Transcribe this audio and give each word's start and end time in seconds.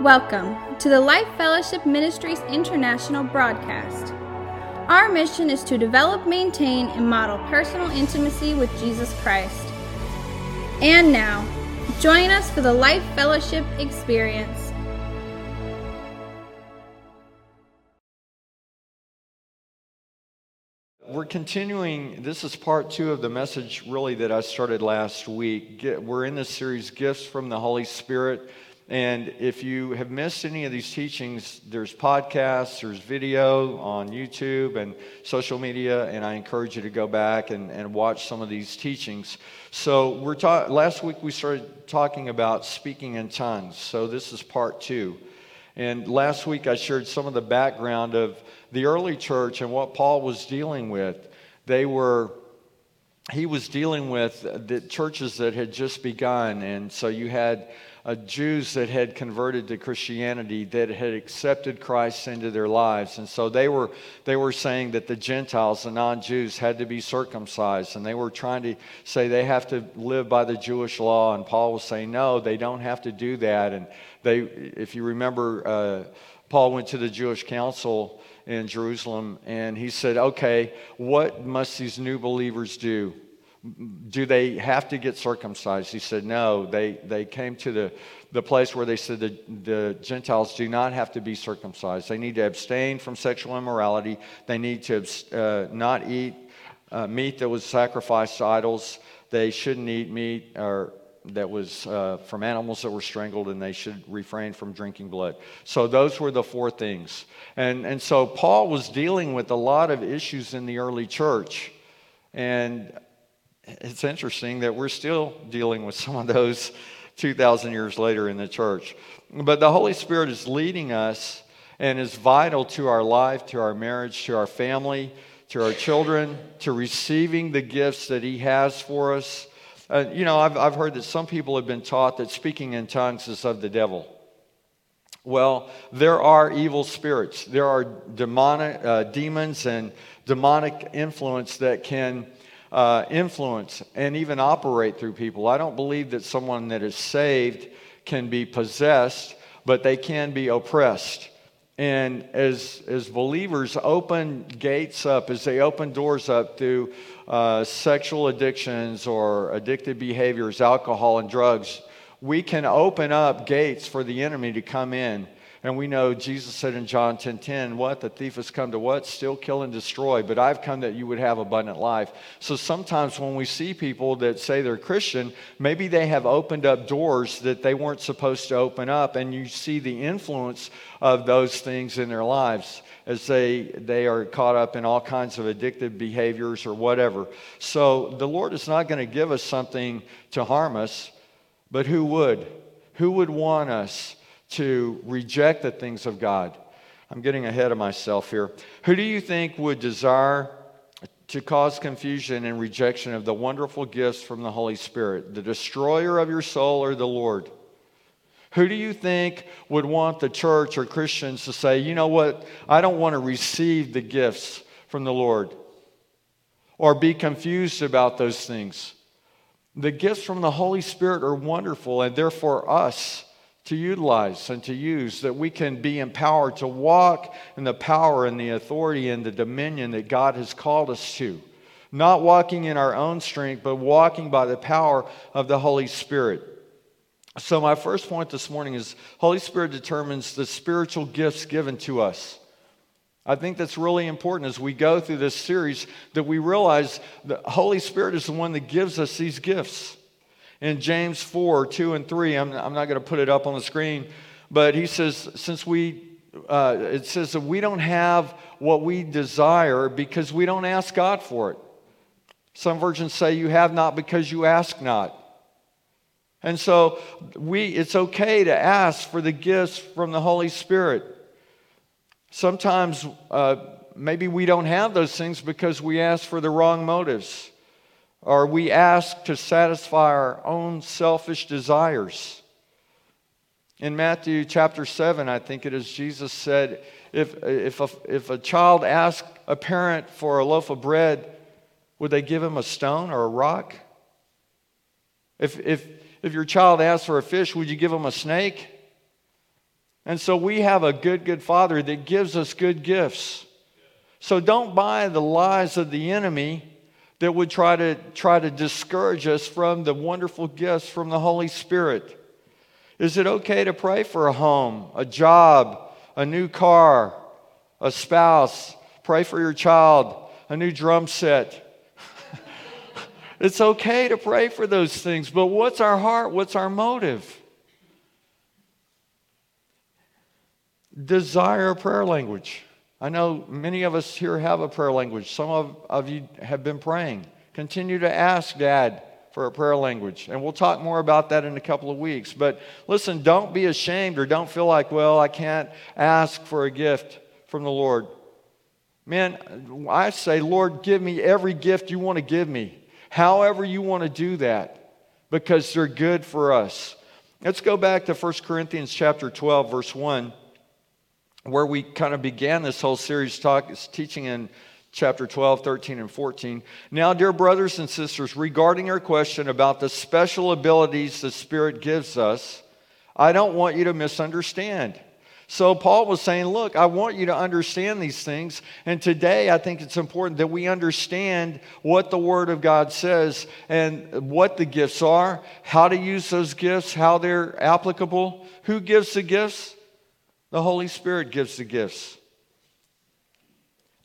Welcome 0.00 0.76
to 0.80 0.88
the 0.88 1.00
Life 1.00 1.28
Fellowship 1.36 1.86
Ministries 1.86 2.40
International 2.48 3.22
broadcast. 3.22 4.12
Our 4.88 5.08
mission 5.08 5.48
is 5.48 5.62
to 5.64 5.78
develop, 5.78 6.26
maintain, 6.26 6.88
and 6.88 7.08
model 7.08 7.38
personal 7.46 7.88
intimacy 7.92 8.54
with 8.54 8.76
Jesus 8.80 9.14
Christ. 9.22 9.64
And 10.82 11.12
now, 11.12 11.46
join 12.00 12.30
us 12.30 12.50
for 12.50 12.60
the 12.60 12.72
Life 12.72 13.04
Fellowship 13.14 13.64
experience. 13.78 14.72
We're 21.06 21.24
continuing, 21.24 22.24
this 22.24 22.42
is 22.42 22.56
part 22.56 22.90
two 22.90 23.12
of 23.12 23.22
the 23.22 23.30
message 23.30 23.84
really 23.86 24.16
that 24.16 24.32
I 24.32 24.40
started 24.40 24.82
last 24.82 25.28
week. 25.28 25.86
We're 26.00 26.24
in 26.24 26.34
this 26.34 26.48
series, 26.48 26.90
Gifts 26.90 27.24
from 27.24 27.48
the 27.48 27.60
Holy 27.60 27.84
Spirit. 27.84 28.50
And 28.88 29.32
if 29.38 29.64
you 29.64 29.92
have 29.92 30.10
missed 30.10 30.44
any 30.44 30.66
of 30.66 30.72
these 30.72 30.92
teachings, 30.92 31.62
there's 31.66 31.94
podcasts, 31.94 32.82
there's 32.82 32.98
video 32.98 33.78
on 33.78 34.10
YouTube 34.10 34.76
and 34.76 34.94
social 35.22 35.58
media, 35.58 36.04
and 36.10 36.22
I 36.22 36.34
encourage 36.34 36.76
you 36.76 36.82
to 36.82 36.90
go 36.90 37.06
back 37.06 37.48
and, 37.48 37.70
and 37.70 37.94
watch 37.94 38.28
some 38.28 38.42
of 38.42 38.50
these 38.50 38.76
teachings. 38.76 39.38
So 39.70 40.18
we're 40.18 40.34
ta- 40.34 40.66
last 40.66 41.02
week 41.02 41.22
we 41.22 41.32
started 41.32 41.88
talking 41.88 42.28
about 42.28 42.66
speaking 42.66 43.14
in 43.14 43.30
tongues. 43.30 43.78
So 43.78 44.06
this 44.06 44.34
is 44.34 44.42
part 44.42 44.82
two. 44.82 45.16
And 45.76 46.06
last 46.06 46.46
week 46.46 46.66
I 46.66 46.74
shared 46.74 47.06
some 47.06 47.26
of 47.26 47.32
the 47.32 47.40
background 47.40 48.14
of 48.14 48.38
the 48.70 48.84
early 48.84 49.16
church 49.16 49.62
and 49.62 49.72
what 49.72 49.94
Paul 49.94 50.20
was 50.20 50.44
dealing 50.44 50.90
with. 50.90 51.28
They 51.64 51.86
were 51.86 52.32
he 53.32 53.46
was 53.46 53.68
dealing 53.68 54.10
with 54.10 54.42
the 54.42 54.82
churches 54.82 55.38
that 55.38 55.54
had 55.54 55.72
just 55.72 56.02
begun. 56.02 56.60
And 56.60 56.92
so 56.92 57.08
you 57.08 57.30
had 57.30 57.68
uh, 58.06 58.14
Jews 58.14 58.74
that 58.74 58.90
had 58.90 59.14
converted 59.14 59.68
to 59.68 59.78
Christianity, 59.78 60.64
that 60.66 60.90
had 60.90 61.14
accepted 61.14 61.80
Christ 61.80 62.28
into 62.28 62.50
their 62.50 62.68
lives. 62.68 63.16
And 63.16 63.26
so 63.26 63.48
they 63.48 63.68
were, 63.68 63.90
they 64.24 64.36
were 64.36 64.52
saying 64.52 64.90
that 64.90 65.06
the 65.06 65.16
Gentiles, 65.16 65.84
the 65.84 65.90
non 65.90 66.20
Jews, 66.20 66.58
had 66.58 66.78
to 66.78 66.86
be 66.86 67.00
circumcised. 67.00 67.96
And 67.96 68.04
they 68.04 68.14
were 68.14 68.30
trying 68.30 68.62
to 68.64 68.76
say 69.04 69.28
they 69.28 69.46
have 69.46 69.66
to 69.68 69.84
live 69.96 70.28
by 70.28 70.44
the 70.44 70.56
Jewish 70.56 71.00
law. 71.00 71.34
And 71.34 71.46
Paul 71.46 71.72
was 71.72 71.84
saying, 71.84 72.10
no, 72.10 72.40
they 72.40 72.58
don't 72.58 72.80
have 72.80 73.00
to 73.02 73.12
do 73.12 73.38
that. 73.38 73.72
And 73.72 73.86
they, 74.22 74.40
if 74.40 74.94
you 74.94 75.02
remember, 75.02 75.66
uh, 75.66 76.04
Paul 76.50 76.72
went 76.72 76.88
to 76.88 76.98
the 76.98 77.08
Jewish 77.08 77.44
council 77.44 78.20
in 78.46 78.66
Jerusalem 78.66 79.38
and 79.46 79.76
he 79.78 79.88
said, 79.88 80.16
Okay, 80.16 80.74
what 80.98 81.44
must 81.44 81.78
these 81.78 81.98
new 81.98 82.18
believers 82.18 82.76
do? 82.76 83.14
Do 84.08 84.26
they 84.26 84.58
have 84.58 84.90
to 84.90 84.98
get 84.98 85.16
circumcised? 85.16 85.90
He 85.90 85.98
said, 85.98 86.24
No. 86.24 86.66
They, 86.66 86.98
they 87.04 87.24
came 87.24 87.56
to 87.56 87.72
the, 87.72 87.92
the 88.32 88.42
place 88.42 88.74
where 88.74 88.84
they 88.84 88.96
said 88.96 89.20
the, 89.20 89.38
the 89.62 89.96
Gentiles 90.02 90.54
do 90.54 90.68
not 90.68 90.92
have 90.92 91.12
to 91.12 91.20
be 91.20 91.34
circumcised. 91.34 92.08
They 92.08 92.18
need 92.18 92.34
to 92.34 92.42
abstain 92.42 92.98
from 92.98 93.16
sexual 93.16 93.56
immorality, 93.56 94.18
they 94.46 94.58
need 94.58 94.82
to 94.84 95.06
uh, 95.32 95.68
not 95.72 96.10
eat 96.10 96.34
uh, 96.92 97.06
meat 97.06 97.38
that 97.38 97.48
was 97.48 97.64
sacrificed 97.64 98.38
to 98.38 98.44
idols, 98.44 98.98
they 99.30 99.50
shouldn't 99.50 99.88
eat 99.88 100.10
meat 100.10 100.52
or 100.56 100.92
that 101.26 101.48
was 101.48 101.86
uh, 101.86 102.18
from 102.26 102.42
animals 102.42 102.82
that 102.82 102.90
were 102.90 103.00
strangled, 103.00 103.48
and 103.48 103.60
they 103.60 103.72
should 103.72 104.04
refrain 104.08 104.52
from 104.52 104.72
drinking 104.72 105.08
blood. 105.08 105.36
So, 105.64 105.86
those 105.86 106.20
were 106.20 106.30
the 106.30 106.42
four 106.42 106.70
things. 106.70 107.24
And, 107.56 107.86
and 107.86 108.00
so, 108.00 108.26
Paul 108.26 108.68
was 108.68 108.90
dealing 108.90 109.32
with 109.32 109.50
a 109.50 109.56
lot 109.56 109.90
of 109.90 110.02
issues 110.02 110.52
in 110.52 110.66
the 110.66 110.78
early 110.78 111.06
church. 111.06 111.72
And 112.34 112.92
it's 113.66 114.04
interesting 114.04 114.60
that 114.60 114.74
we're 114.74 114.88
still 114.88 115.34
dealing 115.50 115.84
with 115.84 115.94
some 115.94 116.16
of 116.16 116.26
those 116.26 116.72
2,000 117.16 117.72
years 117.72 117.98
later 117.98 118.28
in 118.28 118.36
the 118.36 118.48
church. 118.48 118.96
But 119.32 119.60
the 119.60 119.70
Holy 119.70 119.92
Spirit 119.92 120.28
is 120.28 120.46
leading 120.46 120.92
us 120.92 121.42
and 121.78 121.98
is 121.98 122.14
vital 122.14 122.64
to 122.66 122.88
our 122.88 123.02
life, 123.02 123.46
to 123.46 123.60
our 123.60 123.74
marriage, 123.74 124.24
to 124.26 124.36
our 124.36 124.46
family, 124.46 125.12
to 125.48 125.64
our 125.64 125.72
children, 125.72 126.38
to 126.60 126.72
receiving 126.72 127.52
the 127.52 127.62
gifts 127.62 128.08
that 128.08 128.22
He 128.22 128.38
has 128.38 128.80
for 128.80 129.14
us. 129.14 129.46
Uh, 129.88 130.06
you 130.12 130.24
know, 130.24 130.38
I've, 130.38 130.56
I've 130.56 130.74
heard 130.74 130.94
that 130.94 131.02
some 131.02 131.26
people 131.26 131.56
have 131.56 131.66
been 131.66 131.82
taught 131.82 132.16
that 132.18 132.30
speaking 132.30 132.72
in 132.72 132.86
tongues 132.86 133.28
is 133.28 133.44
of 133.44 133.60
the 133.60 133.68
devil. 133.68 134.08
Well, 135.24 135.70
there 135.90 136.20
are 136.20 136.52
evil 136.52 136.84
spirits. 136.84 137.44
There 137.44 137.66
are 137.66 137.84
demonic 137.84 138.84
uh, 138.84 139.04
demons 139.04 139.66
and 139.66 139.92
demonic 140.26 140.90
influence 140.92 141.58
that 141.58 141.82
can 141.82 142.26
uh, 142.74 143.04
influence 143.08 143.84
and 143.94 144.16
even 144.16 144.40
operate 144.40 144.98
through 144.98 145.12
people. 145.12 145.46
I 145.46 145.58
don't 145.58 145.76
believe 145.76 146.10
that 146.10 146.24
someone 146.24 146.68
that 146.68 146.82
is 146.82 146.96
saved 146.96 147.68
can 148.04 148.28
be 148.28 148.44
possessed, 148.44 149.36
but 149.64 149.84
they 149.84 149.96
can 149.96 150.32
be 150.32 150.48
oppressed. 150.48 151.30
And 151.78 152.24
as, 152.32 152.82
as 152.88 153.08
believers 153.08 153.76
open 153.80 154.44
gates 154.58 155.06
up, 155.06 155.30
as 155.30 155.44
they 155.44 155.60
open 155.60 155.92
doors 155.92 156.28
up 156.28 156.58
through 156.58 156.92
uh, 157.28 157.62
sexual 157.62 158.26
addictions 158.26 159.06
or 159.06 159.52
addictive 159.52 160.00
behaviors, 160.00 160.60
alcohol 160.60 161.20
and 161.20 161.30
drugs, 161.30 161.80
we 162.20 162.42
can 162.42 162.64
open 162.64 163.12
up 163.12 163.46
gates 163.46 163.86
for 163.86 164.02
the 164.02 164.24
enemy 164.24 164.52
to 164.52 164.62
come 164.62 164.92
in. 164.92 165.28
And 165.64 165.78
we 165.78 165.86
know 165.86 166.12
Jesus 166.12 166.54
said 166.54 166.74
in 166.74 166.84
John 166.86 167.16
10 167.16 167.38
10, 167.38 167.78
what? 167.78 168.02
The 168.02 168.10
thief 168.10 168.36
has 168.36 168.50
come 168.50 168.72
to 168.72 168.78
what? 168.78 169.06
Still 169.06 169.34
kill 169.34 169.62
and 169.62 169.72
destroy. 169.72 170.22
But 170.22 170.38
I've 170.38 170.60
come 170.60 170.80
that 170.80 170.92
you 170.92 171.06
would 171.06 171.18
have 171.18 171.38
abundant 171.38 171.78
life. 171.78 172.12
So 172.38 172.54
sometimes 172.54 173.18
when 173.18 173.34
we 173.34 173.46
see 173.46 173.72
people 173.72 174.16
that 174.16 174.38
say 174.38 174.60
they're 174.60 174.76
Christian, 174.76 175.32
maybe 175.58 175.88
they 175.88 176.08
have 176.08 176.26
opened 176.26 176.66
up 176.66 176.86
doors 176.86 177.40
that 177.40 177.62
they 177.62 177.72
weren't 177.72 178.02
supposed 178.02 178.48
to 178.48 178.56
open 178.56 178.90
up. 178.90 179.16
And 179.16 179.32
you 179.32 179.48
see 179.48 179.78
the 179.78 180.02
influence 180.02 180.70
of 181.00 181.24
those 181.24 181.58
things 181.62 181.96
in 181.96 182.10
their 182.10 182.24
lives 182.24 182.82
as 183.06 183.26
they, 183.26 183.62
they 183.62 184.06
are 184.06 184.26
caught 184.26 184.56
up 184.56 184.76
in 184.76 184.84
all 184.84 185.00
kinds 185.00 185.38
of 185.38 185.46
addictive 185.46 185.96
behaviors 185.96 186.66
or 186.66 186.74
whatever. 186.74 187.26
So 187.58 188.10
the 188.18 188.28
Lord 188.28 188.52
is 188.52 188.68
not 188.68 188.86
going 188.86 188.98
to 188.98 189.10
give 189.10 189.32
us 189.32 189.42
something 189.42 190.02
to 190.32 190.44
harm 190.44 190.76
us, 190.76 191.10
but 191.70 191.86
who 191.86 192.04
would? 192.04 192.46
Who 192.96 193.12
would 193.12 193.30
want 193.30 193.70
us 193.70 194.16
to 194.54 195.00
reject 195.04 195.62
the 195.62 195.70
things 195.70 196.06
of 196.06 196.18
God? 196.18 196.56
I'm 197.10 197.20
getting 197.20 197.46
ahead 197.46 197.70
of 197.70 197.78
myself 197.78 198.30
here. 198.30 198.50
Who 198.84 198.96
do 198.96 199.02
you 199.02 199.20
think 199.20 199.58
would 199.58 199.78
desire 199.78 200.50
to 201.28 201.40
cause 201.40 201.78
confusion 201.78 202.44
and 202.44 202.58
rejection 202.58 203.14
of 203.14 203.24
the 203.24 203.34
wonderful 203.34 203.84
gifts 203.84 204.22
from 204.22 204.42
the 204.42 204.50
Holy 204.50 204.76
Spirit? 204.76 205.34
The 205.34 205.42
destroyer 205.42 206.18
of 206.18 206.28
your 206.28 206.42
soul 206.42 206.82
or 206.82 206.94
the 206.94 207.06
Lord? 207.06 207.50
Who 208.52 208.68
do 208.68 208.74
you 208.74 208.92
think 208.92 209.46
would 209.68 209.84
want 209.84 210.20
the 210.20 210.28
church 210.28 210.78
or 210.78 210.86
Christians 210.86 211.44
to 211.44 211.52
say, 211.52 211.78
you 211.78 211.94
know 211.94 212.08
what, 212.08 212.46
I 212.68 212.80
don't 212.80 212.98
want 212.98 213.14
to 213.14 213.18
receive 213.18 213.92
the 213.92 214.00
gifts 214.00 214.62
from 214.88 215.04
the 215.04 215.12
Lord? 215.12 215.54
Or 216.78 216.94
be 216.94 217.14
confused 217.14 217.82
about 217.82 218.16
those 218.16 218.46
things? 218.46 218.94
The 219.76 219.90
gifts 219.90 220.22
from 220.22 220.40
the 220.40 220.52
Holy 220.52 220.82
Spirit 220.82 221.24
are 221.24 221.34
wonderful, 221.34 222.02
and 222.02 222.14
they're 222.14 222.30
for 222.30 222.70
us 222.70 223.24
to 223.64 223.76
utilize 223.76 224.50
and 224.50 224.62
to 224.64 224.74
use, 224.74 225.22
that 225.22 225.34
we 225.34 225.50
can 225.50 225.80
be 225.80 225.98
empowered 225.98 226.56
to 226.56 226.68
walk 226.68 227.34
in 227.56 227.64
the 227.64 227.74
power 227.74 228.26
and 228.26 228.38
the 228.38 228.50
authority 228.50 229.08
and 229.08 229.24
the 229.24 229.32
dominion 229.32 229.92
that 229.92 230.08
God 230.08 230.34
has 230.34 230.52
called 230.52 230.90
us 230.90 231.16
to. 231.16 231.40
Not 231.90 232.22
walking 232.22 232.64
in 232.64 232.76
our 232.76 232.94
own 232.94 233.20
strength, 233.20 233.62
but 233.62 233.76
walking 233.76 234.30
by 234.30 234.46
the 234.46 234.56
power 234.56 235.08
of 235.32 235.48
the 235.48 235.58
Holy 235.58 235.86
Spirit. 235.86 236.42
So, 237.38 237.60
my 237.60 237.74
first 237.74 238.08
point 238.08 238.30
this 238.30 238.50
morning 238.50 238.74
is 238.74 238.94
Holy 239.18 239.38
Spirit 239.38 239.72
determines 239.72 240.34
the 240.34 240.46
spiritual 240.46 241.06
gifts 241.06 241.46
given 241.46 241.76
to 241.78 242.00
us. 242.00 242.38
I 243.26 243.36
think 243.36 243.56
that's 243.56 243.78
really 243.78 244.06
important 244.06 244.48
as 244.48 244.60
we 244.60 244.74
go 244.74 245.00
through 245.00 245.16
this 245.16 245.34
series 245.34 245.86
that 246.12 246.24
we 246.24 246.38
realize 246.38 247.00
the 247.24 247.40
Holy 247.44 247.78
Spirit 247.78 248.14
is 248.14 248.26
the 248.26 248.32
one 248.32 248.52
that 248.52 248.68
gives 248.68 248.98
us 248.98 249.16
these 249.16 249.38
gifts. 249.38 249.96
In 250.64 250.80
James 250.80 251.22
4 251.22 251.66
2 251.66 251.92
and 251.92 252.08
3, 252.08 252.36
I'm, 252.36 252.52
I'm 252.52 252.72
not 252.72 252.86
going 252.86 252.98
to 252.98 253.06
put 253.06 253.18
it 253.18 253.28
up 253.28 253.46
on 253.46 253.52
the 253.52 253.60
screen, 253.60 254.06
but 254.50 254.74
he 254.74 254.86
says, 254.86 255.28
since 255.34 255.66
we, 255.66 256.02
uh, 256.48 256.78
it 256.80 257.04
says 257.04 257.32
that 257.32 257.40
we 257.40 257.60
don't 257.60 257.80
have 257.80 258.34
what 258.60 258.80
we 258.80 259.02
desire 259.02 259.90
because 259.90 260.32
we 260.32 260.46
don't 260.46 260.64
ask 260.64 260.94
God 260.94 261.22
for 261.22 261.50
it. 261.50 261.58
Some 262.54 262.78
versions 262.78 263.12
say 263.12 263.34
you 263.34 263.48
have 263.48 263.74
not 263.74 263.94
because 263.94 264.32
you 264.32 264.46
ask 264.46 264.80
not. 264.80 265.14
And 266.42 266.58
so 266.58 266.98
we, 267.36 267.66
it's 267.66 267.94
okay 267.94 268.44
to 268.44 268.58
ask 268.58 269.10
for 269.10 269.20
the 269.20 269.32
gifts 269.32 269.76
from 269.76 270.12
the 270.12 270.20
Holy 270.22 270.48
Spirit. 270.48 271.04
Sometimes 272.30 273.06
uh, 273.30 273.56
maybe 273.94 274.28
we 274.28 274.46
don't 274.46 274.64
have 274.64 274.94
those 274.94 275.14
things 275.14 275.42
because 275.42 275.82
we 275.82 276.00
ask 276.00 276.26
for 276.26 276.40
the 276.40 276.48
wrong 276.48 276.86
motives, 276.86 277.50
or 278.24 278.46
we 278.46 278.70
asked 278.70 279.26
to 279.26 279.36
satisfy 279.36 280.10
our 280.10 280.44
own 280.46 280.80
selfish 280.80 281.46
desires. 281.46 282.42
In 283.78 283.96
Matthew 283.96 284.46
chapter 284.46 284.86
7, 284.86 285.28
I 285.28 285.38
think 285.38 285.66
it 285.66 285.74
is, 285.74 285.90
Jesus 285.90 286.32
said, 286.32 286.82
if, 287.12 287.42
if, 287.44 287.80
a, 287.80 287.88
if 288.08 288.30
a 288.30 288.38
child 288.38 288.82
asked 288.82 289.28
a 289.46 289.56
parent 289.56 290.08
for 290.08 290.38
a 290.38 290.44
loaf 290.44 290.70
of 290.70 290.80
bread, 290.80 291.30
would 291.98 292.10
they 292.10 292.22
give 292.22 292.42
him 292.42 292.56
a 292.56 292.62
stone 292.62 293.10
or 293.10 293.24
a 293.24 293.28
rock? 293.28 293.74
If, 295.38 295.60
if, 295.60 295.86
if 296.22 296.32
your 296.32 296.46
child 296.46 296.80
asked 296.80 297.04
for 297.04 297.18
a 297.18 297.22
fish, 297.22 297.54
would 297.54 297.68
you 297.68 297.76
give 297.76 297.92
him 297.92 298.06
a 298.06 298.12
snake? 298.12 298.68
And 300.06 300.18
so 300.18 300.36
we 300.36 300.62
have 300.62 300.82
a 300.82 300.92
good, 300.92 301.24
good 301.26 301.42
Father 301.42 301.82
that 301.82 302.06
gives 302.06 302.36
us 302.36 302.54
good 302.54 302.82
gifts. 302.82 303.44
So 304.20 304.40
don't 304.40 304.74
buy 304.74 305.08
the 305.08 305.20
lies 305.20 305.76
of 305.76 305.90
the 305.90 306.10
enemy 306.10 306.73
that 307.20 307.32
would 307.32 307.50
try 307.50 307.76
to 307.76 307.94
try 308.14 308.38
to 308.40 308.50
discourage 308.50 309.26
us 309.26 309.46
from 309.46 309.84
the 309.84 309.94
wonderful 309.94 310.48
gifts 310.48 310.88
from 310.88 311.10
the 311.10 311.20
Holy 311.20 311.48
Spirit. 311.48 312.20
Is 312.98 313.16
it 313.16 313.26
okay 313.26 313.64
to 313.64 313.72
pray 313.72 314.02
for 314.02 314.26
a 314.26 314.32
home, 314.32 314.90
a 314.94 315.04
job, 315.04 315.92
a 316.16 316.24
new 316.24 316.48
car, 316.48 317.14
a 317.80 317.90
spouse? 317.90 318.74
Pray 319.02 319.24
for 319.24 319.40
your 319.40 319.52
child, 319.52 320.30
a 320.48 320.56
new 320.56 320.70
drum 320.70 321.06
set. 321.06 321.60
it's 323.40 323.60
okay 323.60 324.08
to 324.08 324.16
pray 324.16 324.48
for 324.48 324.66
those 324.66 324.96
things, 324.96 325.30
but 325.30 325.46
what's 325.46 325.80
our 325.80 325.98
heart? 325.98 326.32
What's 326.32 326.56
our 326.56 326.70
motive? 326.70 327.40
Desire 331.04 331.74
prayer 331.74 332.04
language. 332.04 332.62
I 333.04 333.10
know 333.10 333.44
many 333.50 333.82
of 333.82 333.94
us 333.94 334.16
here 334.16 334.38
have 334.38 334.60
a 334.60 334.68
prayer 334.68 334.90
language. 334.90 335.34
Some 335.34 335.50
of, 335.50 335.76
of 335.90 336.08
you 336.08 336.26
have 336.40 336.64
been 336.64 336.78
praying. 336.78 337.26
Continue 337.52 337.98
to 337.98 338.10
ask 338.10 338.56
Dad 338.56 339.02
for 339.32 339.44
a 339.44 339.52
prayer 339.52 339.76
language. 339.76 340.28
And 340.30 340.42
we'll 340.42 340.54
talk 340.54 340.80
more 340.80 341.00
about 341.00 341.28
that 341.28 341.44
in 341.44 341.54
a 341.58 341.60
couple 341.60 341.90
of 341.90 341.98
weeks. 341.98 342.32
But 342.32 342.62
listen, 342.88 343.22
don't 343.22 343.52
be 343.52 343.66
ashamed 343.66 344.18
or 344.18 344.24
don't 344.24 344.48
feel 344.48 344.64
like, 344.64 344.90
well, 344.90 345.20
I 345.20 345.28
can't 345.28 345.68
ask 345.94 346.42
for 346.46 346.64
a 346.64 346.70
gift 346.70 347.18
from 347.48 347.62
the 347.62 347.70
Lord. 347.70 348.06
Man, 349.04 349.86
I 349.90 350.08
say, 350.08 350.40
Lord, 350.40 350.82
give 350.82 351.02
me 351.02 351.20
every 351.20 351.52
gift 351.52 351.90
you 351.90 351.98
want 351.98 352.16
to 352.16 352.22
give 352.22 352.48
me, 352.48 352.82
however 353.10 353.66
you 353.66 353.82
want 353.82 354.02
to 354.02 354.08
do 354.08 354.38
that, 354.38 354.94
because 355.28 355.74
they're 355.74 355.88
good 355.88 356.24
for 356.24 356.54
us. 356.54 356.96
Let's 357.42 357.60
go 357.60 357.76
back 357.76 358.06
to 358.06 358.14
1 358.14 358.32
Corinthians 358.44 358.90
chapter 358.90 359.28
12, 359.28 359.70
verse 359.70 359.94
1 359.94 360.32
where 361.44 361.66
we 361.66 361.82
kind 361.82 362.14
of 362.14 362.22
began 362.22 362.62
this 362.62 362.80
whole 362.80 362.96
series 362.96 363.38
talk, 363.38 363.70
is 363.70 363.86
teaching 363.88 364.24
in 364.24 364.48
chapter 364.92 365.26
12, 365.26 365.62
13, 365.62 365.98
and 365.98 366.10
14. 366.10 366.62
Now, 366.90 367.12
dear 367.12 367.32
brothers 367.32 367.78
and 367.78 367.90
sisters, 367.90 368.34
regarding 368.34 368.86
your 368.86 369.00
question 369.00 369.48
about 369.48 369.78
the 369.78 369.88
special 369.88 370.52
abilities 370.52 371.20
the 371.20 371.30
Spirit 371.30 371.82
gives 371.82 372.16
us, 372.16 372.62
I 373.14 373.32
don't 373.32 373.54
want 373.54 373.76
you 373.76 373.84
to 373.84 373.94
misunderstand. 373.94 374.98
So, 375.46 375.74
Paul 375.74 376.06
was 376.06 376.22
saying, 376.22 376.46
Look, 376.46 376.74
I 376.76 376.86
want 376.86 377.16
you 377.16 377.26
to 377.26 377.36
understand 377.36 378.00
these 378.00 378.22
things. 378.24 378.62
And 378.86 379.02
today, 379.02 379.50
I 379.50 379.58
think 379.58 379.82
it's 379.82 379.98
important 379.98 380.38
that 380.38 380.46
we 380.46 380.66
understand 380.66 381.60
what 381.82 382.10
the 382.10 382.18
Word 382.18 382.48
of 382.48 382.62
God 382.62 382.90
says 382.90 383.46
and 383.68 384.30
what 384.30 384.56
the 384.56 384.64
gifts 384.64 385.02
are, 385.02 385.42
how 385.62 385.88
to 385.88 385.96
use 385.96 386.30
those 386.30 386.54
gifts, 386.54 386.94
how 386.94 387.18
they're 387.18 387.62
applicable. 387.62 388.46
Who 388.62 388.80
gives 388.80 389.12
the 389.12 389.22
gifts? 389.22 389.74
The 390.54 390.62
Holy 390.62 390.86
Spirit 390.86 391.32
gives 391.32 391.56
the 391.56 391.64
gifts. 391.64 392.16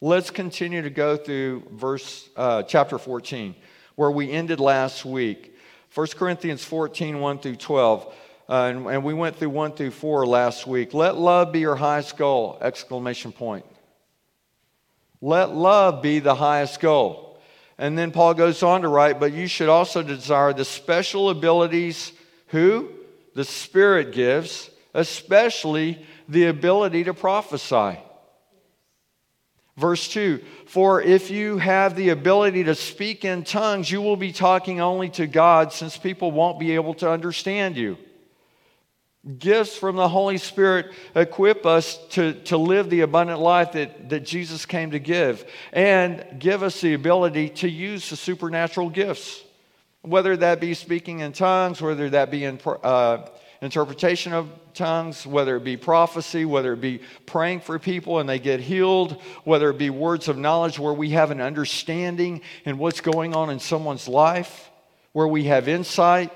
Let's 0.01 0.31
continue 0.31 0.81
to 0.81 0.89
go 0.89 1.15
through 1.15 1.61
verse 1.73 2.27
uh, 2.35 2.63
chapter 2.63 2.97
14, 2.97 3.53
where 3.93 4.09
we 4.09 4.31
ended 4.31 4.59
last 4.59 5.05
week. 5.05 5.55
1 5.93 6.07
Corinthians 6.15 6.63
14, 6.63 7.19
1 7.19 7.37
through 7.37 7.57
12. 7.57 8.15
Uh, 8.49 8.53
and, 8.63 8.87
and 8.87 9.03
we 9.03 9.13
went 9.13 9.35
through 9.35 9.51
1 9.51 9.73
through 9.73 9.91
4 9.91 10.25
last 10.25 10.65
week. 10.65 10.95
Let 10.95 11.17
love 11.17 11.51
be 11.51 11.59
your 11.59 11.75
highest 11.75 12.17
goal! 12.17 12.57
Exclamation 12.61 13.31
point. 13.31 13.65
Let 15.21 15.53
love 15.53 16.01
be 16.01 16.17
the 16.17 16.33
highest 16.33 16.79
goal. 16.79 17.39
And 17.77 17.95
then 17.95 18.09
Paul 18.09 18.33
goes 18.33 18.63
on 18.63 18.81
to 18.81 18.87
write, 18.87 19.19
but 19.19 19.33
you 19.33 19.45
should 19.45 19.69
also 19.69 20.01
desire 20.01 20.51
the 20.53 20.65
special 20.65 21.29
abilities 21.29 22.11
who 22.47 22.89
the 23.35 23.45
Spirit 23.45 24.13
gives, 24.13 24.71
especially 24.95 26.03
the 26.29 26.45
ability 26.45 27.03
to 27.05 27.13
prophesy. 27.13 27.99
Verse 29.75 30.07
2 30.09 30.39
For 30.67 31.01
if 31.01 31.31
you 31.31 31.57
have 31.57 31.95
the 31.95 32.09
ability 32.09 32.65
to 32.65 32.75
speak 32.75 33.25
in 33.25 33.43
tongues, 33.43 33.89
you 33.91 34.01
will 34.01 34.17
be 34.17 34.31
talking 34.31 34.79
only 34.79 35.09
to 35.11 35.25
God, 35.25 35.73
since 35.73 35.97
people 35.97 36.31
won't 36.31 36.59
be 36.59 36.75
able 36.75 36.93
to 36.95 37.09
understand 37.09 37.75
you. 37.75 37.97
Gifts 39.37 39.75
from 39.75 39.95
the 39.95 40.07
Holy 40.07 40.37
Spirit 40.37 40.93
equip 41.13 41.65
us 41.65 41.99
to, 42.11 42.33
to 42.43 42.57
live 42.57 42.89
the 42.89 43.01
abundant 43.01 43.39
life 43.39 43.73
that, 43.73 44.09
that 44.09 44.21
Jesus 44.21 44.65
came 44.65 44.91
to 44.91 44.99
give 44.99 45.45
and 45.73 46.25
give 46.39 46.63
us 46.63 46.79
the 46.79 46.93
ability 46.93 47.49
to 47.49 47.69
use 47.69 48.09
the 48.09 48.15
supernatural 48.15 48.89
gifts, 48.89 49.43
whether 50.03 50.37
that 50.37 50.61
be 50.61 50.73
speaking 50.73 51.19
in 51.19 51.33
tongues, 51.33 51.81
whether 51.81 52.09
that 52.11 52.31
be 52.31 52.45
in 52.45 52.59
uh, 52.65 53.27
interpretation 53.61 54.33
of 54.33 54.49
tongues, 54.73 55.25
whether 55.27 55.57
it 55.57 55.63
be 55.63 55.75
prophecy, 55.75 56.45
whether 56.45 56.73
it 56.73 56.81
be 56.81 57.01
praying 57.25 57.59
for 57.59 57.77
people 57.77 58.19
and 58.19 58.29
they 58.29 58.39
get 58.39 58.59
healed, 58.59 59.21
whether 59.43 59.69
it 59.69 59.77
be 59.77 59.89
words 59.89 60.27
of 60.27 60.37
knowledge 60.37 60.79
where 60.79 60.93
we 60.93 61.09
have 61.09 61.31
an 61.31 61.41
understanding 61.41 62.41
in 62.65 62.77
what's 62.77 63.01
going 63.01 63.35
on 63.35 63.49
in 63.49 63.59
someone's 63.59 64.07
life, 64.07 64.69
where 65.11 65.27
we 65.27 65.45
have 65.45 65.67
insight. 65.67 66.31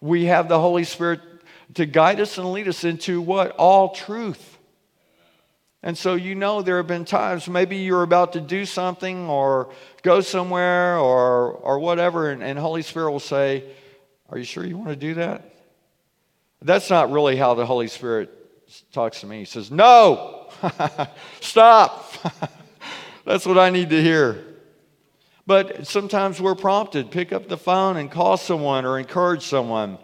We 0.00 0.26
have 0.26 0.48
the 0.48 0.60
Holy 0.60 0.84
Spirit 0.84 1.20
to 1.74 1.86
guide 1.86 2.20
us 2.20 2.36
and 2.36 2.52
lead 2.52 2.68
us 2.68 2.84
into 2.84 3.20
what? 3.20 3.52
All 3.52 3.94
truth. 3.94 4.58
And 5.82 5.96
so, 5.96 6.14
you 6.14 6.34
know, 6.34 6.62
there 6.62 6.78
have 6.78 6.86
been 6.86 7.04
times 7.04 7.48
maybe 7.48 7.76
you're 7.76 8.02
about 8.02 8.32
to 8.32 8.40
do 8.40 8.66
something 8.66 9.28
or 9.28 9.72
go 10.02 10.20
somewhere 10.20 10.98
or, 10.98 11.52
or 11.52 11.78
whatever, 11.78 12.30
and, 12.30 12.42
and 12.42 12.58
Holy 12.58 12.82
Spirit 12.82 13.12
will 13.12 13.20
say, 13.20 13.64
Are 14.28 14.36
you 14.36 14.44
sure 14.44 14.66
you 14.66 14.76
want 14.76 14.90
to 14.90 14.96
do 14.96 15.14
that? 15.14 15.55
That's 16.62 16.90
not 16.90 17.10
really 17.10 17.36
how 17.36 17.54
the 17.54 17.66
Holy 17.66 17.88
Spirit 17.88 18.30
talks 18.92 19.20
to 19.20 19.26
me. 19.26 19.40
He 19.40 19.44
says, 19.44 19.70
No, 19.70 20.48
stop. 21.40 22.12
That's 23.24 23.46
what 23.46 23.58
I 23.58 23.70
need 23.70 23.90
to 23.90 24.02
hear. 24.02 24.44
But 25.46 25.86
sometimes 25.86 26.40
we're 26.40 26.56
prompted 26.56 27.10
pick 27.10 27.32
up 27.32 27.48
the 27.48 27.56
phone 27.56 27.96
and 27.96 28.10
call 28.10 28.36
someone 28.36 28.84
or 28.84 28.98
encourage 28.98 29.42
someone. 29.42 29.98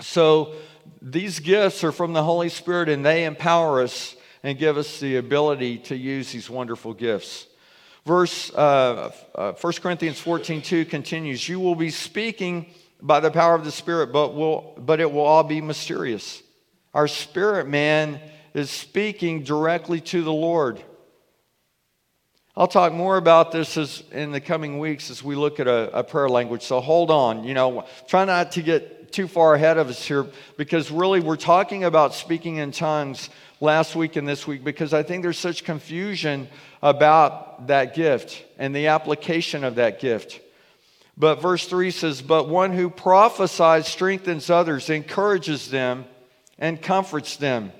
So 0.00 0.54
these 1.02 1.40
gifts 1.40 1.82
are 1.84 1.92
from 1.92 2.12
the 2.12 2.22
Holy 2.22 2.48
Spirit 2.48 2.88
and 2.88 3.04
they 3.04 3.24
empower 3.24 3.82
us 3.82 4.14
and 4.42 4.56
give 4.56 4.76
us 4.76 5.00
the 5.00 5.16
ability 5.16 5.78
to 5.78 5.96
use 5.96 6.32
these 6.32 6.48
wonderful 6.48 6.94
gifts. 6.94 7.46
Verse 8.06 8.52
uh, 8.54 9.12
uh, 9.34 9.52
1 9.52 9.72
Corinthians 9.74 10.18
14 10.20 10.62
2 10.62 10.84
continues 10.84 11.48
You 11.48 11.60
will 11.60 11.74
be 11.74 11.90
speaking 11.90 12.72
by 13.02 13.20
the 13.20 13.30
power 13.30 13.54
of 13.54 13.64
the 13.64 13.70
Spirit, 13.70 14.12
but, 14.12 14.34
will, 14.34 14.74
but 14.78 15.00
it 15.00 15.10
will 15.10 15.20
all 15.20 15.42
be 15.42 15.60
mysterious. 15.60 16.42
Our 16.92 17.08
spirit 17.08 17.68
man 17.68 18.20
is 18.52 18.70
speaking 18.70 19.44
directly 19.44 20.00
to 20.00 20.22
the 20.22 20.32
Lord. 20.32 20.82
I'll 22.56 22.68
talk 22.68 22.92
more 22.92 23.16
about 23.16 23.52
this 23.52 23.76
as, 23.76 24.02
in 24.10 24.32
the 24.32 24.40
coming 24.40 24.80
weeks 24.80 25.08
as 25.08 25.22
we 25.22 25.36
look 25.36 25.60
at 25.60 25.68
a, 25.68 25.98
a 25.98 26.04
prayer 26.04 26.28
language. 26.28 26.62
So 26.62 26.80
hold 26.80 27.10
on. 27.10 27.44
You 27.44 27.54
know, 27.54 27.86
try 28.08 28.24
not 28.24 28.52
to 28.52 28.62
get 28.62 29.12
too 29.12 29.28
far 29.28 29.54
ahead 29.54 29.78
of 29.78 29.88
us 29.88 30.04
here 30.04 30.26
because 30.56 30.90
really 30.90 31.20
we're 31.20 31.36
talking 31.36 31.84
about 31.84 32.14
speaking 32.14 32.56
in 32.56 32.72
tongues 32.72 33.30
last 33.60 33.94
week 33.94 34.16
and 34.16 34.26
this 34.26 34.46
week 34.46 34.64
because 34.64 34.92
I 34.92 35.02
think 35.02 35.22
there's 35.22 35.38
such 35.38 35.64
confusion 35.64 36.48
about 36.82 37.68
that 37.68 37.94
gift 37.94 38.44
and 38.58 38.74
the 38.74 38.88
application 38.88 39.64
of 39.64 39.76
that 39.76 40.00
gift. 40.00 40.40
But 41.20 41.42
verse 41.42 41.66
3 41.66 41.90
says, 41.90 42.22
But 42.22 42.48
one 42.48 42.72
who 42.72 42.88
prophesies 42.88 43.86
strengthens 43.86 44.48
others, 44.48 44.88
encourages 44.88 45.70
them, 45.70 46.06
and 46.58 46.80
comforts 46.80 47.36
them. 47.36 47.72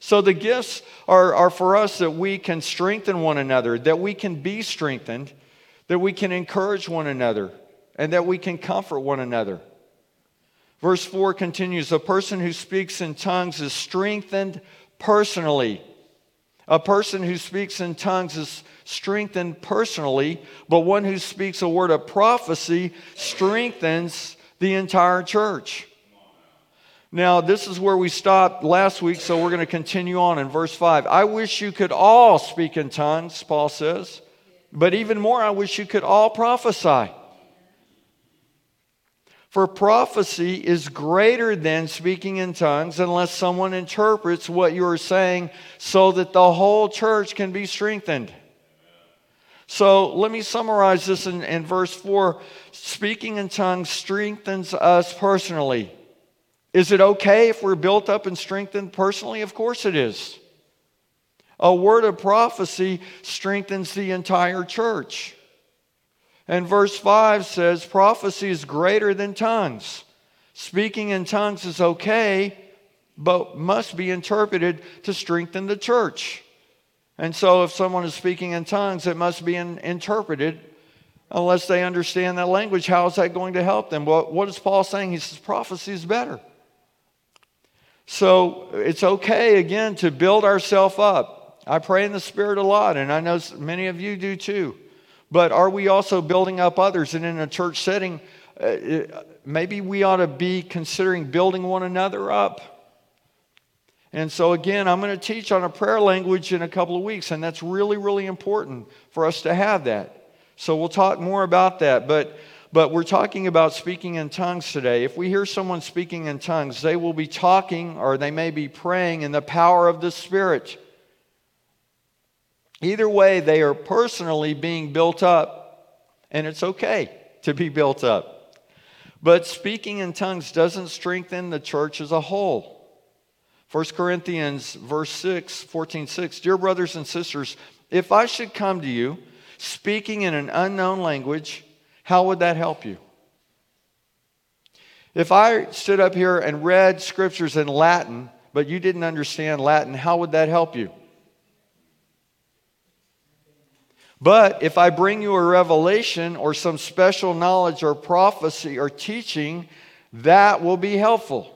So 0.00 0.20
the 0.20 0.34
gifts 0.34 0.82
are, 1.06 1.36
are 1.36 1.50
for 1.50 1.76
us 1.76 1.98
that 1.98 2.10
we 2.10 2.38
can 2.38 2.60
strengthen 2.60 3.20
one 3.20 3.38
another, 3.38 3.78
that 3.78 4.00
we 4.00 4.12
can 4.12 4.42
be 4.42 4.62
strengthened, 4.62 5.32
that 5.86 6.00
we 6.00 6.12
can 6.12 6.32
encourage 6.32 6.88
one 6.88 7.06
another, 7.06 7.52
and 7.94 8.12
that 8.12 8.26
we 8.26 8.38
can 8.38 8.58
comfort 8.58 8.98
one 8.98 9.20
another. 9.20 9.60
Verse 10.80 11.04
4 11.04 11.34
continues 11.34 11.92
A 11.92 12.00
person 12.00 12.40
who 12.40 12.52
speaks 12.52 13.00
in 13.00 13.14
tongues 13.14 13.60
is 13.60 13.72
strengthened 13.72 14.60
personally. 14.98 15.80
A 16.72 16.78
person 16.78 17.22
who 17.22 17.36
speaks 17.36 17.82
in 17.82 17.94
tongues 17.94 18.38
is 18.38 18.64
strengthened 18.84 19.60
personally, 19.60 20.40
but 20.70 20.80
one 20.80 21.04
who 21.04 21.18
speaks 21.18 21.60
a 21.60 21.68
word 21.68 21.90
of 21.90 22.06
prophecy 22.06 22.94
strengthens 23.14 24.38
the 24.58 24.72
entire 24.72 25.22
church. 25.22 25.86
Now, 27.12 27.42
this 27.42 27.68
is 27.68 27.78
where 27.78 27.98
we 27.98 28.08
stopped 28.08 28.64
last 28.64 29.02
week, 29.02 29.20
so 29.20 29.36
we're 29.36 29.50
going 29.50 29.60
to 29.60 29.66
continue 29.66 30.18
on 30.18 30.38
in 30.38 30.48
verse 30.48 30.74
5. 30.74 31.06
I 31.06 31.24
wish 31.24 31.60
you 31.60 31.72
could 31.72 31.92
all 31.92 32.38
speak 32.38 32.78
in 32.78 32.88
tongues, 32.88 33.42
Paul 33.42 33.68
says, 33.68 34.22
but 34.72 34.94
even 34.94 35.20
more, 35.20 35.42
I 35.42 35.50
wish 35.50 35.78
you 35.78 35.84
could 35.84 36.04
all 36.04 36.30
prophesy. 36.30 37.12
For 39.52 39.66
prophecy 39.66 40.54
is 40.54 40.88
greater 40.88 41.54
than 41.54 41.86
speaking 41.86 42.38
in 42.38 42.54
tongues 42.54 42.98
unless 42.98 43.34
someone 43.34 43.74
interprets 43.74 44.48
what 44.48 44.72
you 44.72 44.86
are 44.86 44.96
saying 44.96 45.50
so 45.76 46.10
that 46.12 46.32
the 46.32 46.54
whole 46.54 46.88
church 46.88 47.34
can 47.34 47.52
be 47.52 47.66
strengthened. 47.66 48.32
So 49.66 50.14
let 50.16 50.30
me 50.30 50.40
summarize 50.40 51.04
this 51.04 51.26
in, 51.26 51.42
in 51.42 51.66
verse 51.66 51.92
4. 51.92 52.40
Speaking 52.70 53.36
in 53.36 53.50
tongues 53.50 53.90
strengthens 53.90 54.72
us 54.72 55.12
personally. 55.12 55.92
Is 56.72 56.90
it 56.90 57.02
okay 57.02 57.50
if 57.50 57.62
we're 57.62 57.74
built 57.74 58.08
up 58.08 58.24
and 58.24 58.38
strengthened 58.38 58.94
personally? 58.94 59.42
Of 59.42 59.52
course 59.52 59.84
it 59.84 59.94
is. 59.94 60.38
A 61.60 61.74
word 61.74 62.04
of 62.04 62.16
prophecy 62.16 63.02
strengthens 63.20 63.92
the 63.92 64.12
entire 64.12 64.64
church. 64.64 65.36
And 66.48 66.66
verse 66.66 66.98
5 66.98 67.46
says 67.46 67.86
prophecy 67.86 68.50
is 68.50 68.64
greater 68.64 69.14
than 69.14 69.34
tongues. 69.34 70.04
Speaking 70.54 71.10
in 71.10 71.24
tongues 71.24 71.64
is 71.64 71.80
okay, 71.80 72.58
but 73.16 73.56
must 73.56 73.96
be 73.96 74.10
interpreted 74.10 74.82
to 75.04 75.14
strengthen 75.14 75.66
the 75.66 75.76
church. 75.76 76.42
And 77.18 77.34
so, 77.34 77.62
if 77.62 77.72
someone 77.72 78.04
is 78.04 78.14
speaking 78.14 78.52
in 78.52 78.64
tongues, 78.64 79.06
it 79.06 79.16
must 79.16 79.44
be 79.44 79.54
in, 79.54 79.78
interpreted 79.78 80.58
unless 81.30 81.66
they 81.66 81.84
understand 81.84 82.38
that 82.38 82.48
language. 82.48 82.86
How 82.86 83.06
is 83.06 83.14
that 83.16 83.34
going 83.34 83.54
to 83.54 83.62
help 83.62 83.90
them? 83.90 84.04
Well, 84.04 84.30
what 84.30 84.48
is 84.48 84.58
Paul 84.58 84.82
saying? 84.82 85.12
He 85.12 85.18
says 85.18 85.38
prophecy 85.38 85.92
is 85.92 86.04
better. 86.04 86.40
So, 88.06 88.70
it's 88.72 89.04
okay, 89.04 89.58
again, 89.58 89.94
to 89.96 90.10
build 90.10 90.44
ourselves 90.44 90.98
up. 90.98 91.62
I 91.66 91.78
pray 91.78 92.04
in 92.04 92.12
the 92.12 92.20
Spirit 92.20 92.58
a 92.58 92.62
lot, 92.62 92.96
and 92.96 93.12
I 93.12 93.20
know 93.20 93.38
many 93.56 93.86
of 93.86 94.00
you 94.00 94.16
do 94.16 94.36
too. 94.36 94.76
But 95.32 95.50
are 95.50 95.70
we 95.70 95.88
also 95.88 96.20
building 96.20 96.60
up 96.60 96.78
others? 96.78 97.14
And 97.14 97.24
in 97.24 97.38
a 97.38 97.46
church 97.46 97.80
setting, 97.80 98.20
uh, 98.60 98.76
maybe 99.46 99.80
we 99.80 100.02
ought 100.02 100.18
to 100.18 100.26
be 100.26 100.62
considering 100.62 101.24
building 101.24 101.62
one 101.62 101.82
another 101.82 102.30
up. 102.30 102.60
And 104.12 104.30
so, 104.30 104.52
again, 104.52 104.86
I'm 104.88 105.00
going 105.00 105.18
to 105.18 105.26
teach 105.26 105.50
on 105.50 105.64
a 105.64 105.70
prayer 105.70 106.02
language 106.02 106.52
in 106.52 106.60
a 106.60 106.68
couple 106.68 106.96
of 106.96 107.02
weeks, 107.02 107.30
and 107.30 107.42
that's 107.42 107.62
really, 107.62 107.96
really 107.96 108.26
important 108.26 108.88
for 109.10 109.24
us 109.24 109.40
to 109.42 109.54
have 109.54 109.84
that. 109.84 110.34
So, 110.56 110.76
we'll 110.76 110.90
talk 110.90 111.18
more 111.18 111.44
about 111.44 111.78
that. 111.78 112.06
But, 112.06 112.38
but 112.70 112.92
we're 112.92 113.02
talking 113.02 113.46
about 113.46 113.72
speaking 113.72 114.16
in 114.16 114.28
tongues 114.28 114.70
today. 114.70 115.02
If 115.02 115.16
we 115.16 115.28
hear 115.28 115.46
someone 115.46 115.80
speaking 115.80 116.26
in 116.26 116.40
tongues, 116.40 116.82
they 116.82 116.96
will 116.96 117.14
be 117.14 117.26
talking 117.26 117.96
or 117.96 118.18
they 118.18 118.30
may 118.30 118.50
be 118.50 118.68
praying 118.68 119.22
in 119.22 119.32
the 119.32 119.40
power 119.40 119.88
of 119.88 120.02
the 120.02 120.10
Spirit. 120.10 120.76
Either 122.82 123.08
way, 123.08 123.38
they 123.38 123.62
are 123.62 123.74
personally 123.74 124.54
being 124.54 124.92
built 124.92 125.22
up, 125.22 126.04
and 126.32 126.46
it's 126.46 126.62
okay 126.62 127.10
to 127.42 127.54
be 127.54 127.68
built 127.68 128.02
up. 128.02 128.56
But 129.22 129.46
speaking 129.46 129.98
in 129.98 130.12
tongues 130.12 130.50
doesn't 130.50 130.88
strengthen 130.88 131.50
the 131.50 131.60
church 131.60 132.00
as 132.00 132.10
a 132.10 132.20
whole. 132.20 132.80
1 133.70 133.84
Corinthians 133.96 134.74
verse 134.74 135.10
6, 135.10 135.62
14, 135.62 136.08
6. 136.08 136.40
Dear 136.40 136.58
brothers 136.58 136.96
and 136.96 137.06
sisters, 137.06 137.56
if 137.88 138.10
I 138.10 138.26
should 138.26 138.52
come 138.52 138.80
to 138.80 138.88
you 138.88 139.16
speaking 139.58 140.22
in 140.22 140.34
an 140.34 140.50
unknown 140.50 141.00
language, 141.00 141.64
how 142.02 142.24
would 142.24 142.40
that 142.40 142.56
help 142.56 142.84
you? 142.84 142.98
If 145.14 145.30
I 145.30 145.70
stood 145.70 146.00
up 146.00 146.14
here 146.14 146.38
and 146.38 146.64
read 146.64 147.00
scriptures 147.00 147.56
in 147.56 147.68
Latin, 147.68 148.28
but 148.52 148.66
you 148.66 148.80
didn't 148.80 149.04
understand 149.04 149.60
Latin, 149.60 149.94
how 149.94 150.16
would 150.18 150.32
that 150.32 150.48
help 150.48 150.74
you? 150.74 150.90
But 154.22 154.62
if 154.62 154.78
I 154.78 154.90
bring 154.90 155.20
you 155.20 155.34
a 155.34 155.44
revelation 155.44 156.36
or 156.36 156.54
some 156.54 156.78
special 156.78 157.34
knowledge 157.34 157.82
or 157.82 157.92
prophecy 157.96 158.78
or 158.78 158.88
teaching, 158.88 159.68
that 160.12 160.62
will 160.62 160.76
be 160.76 160.96
helpful. 160.96 161.52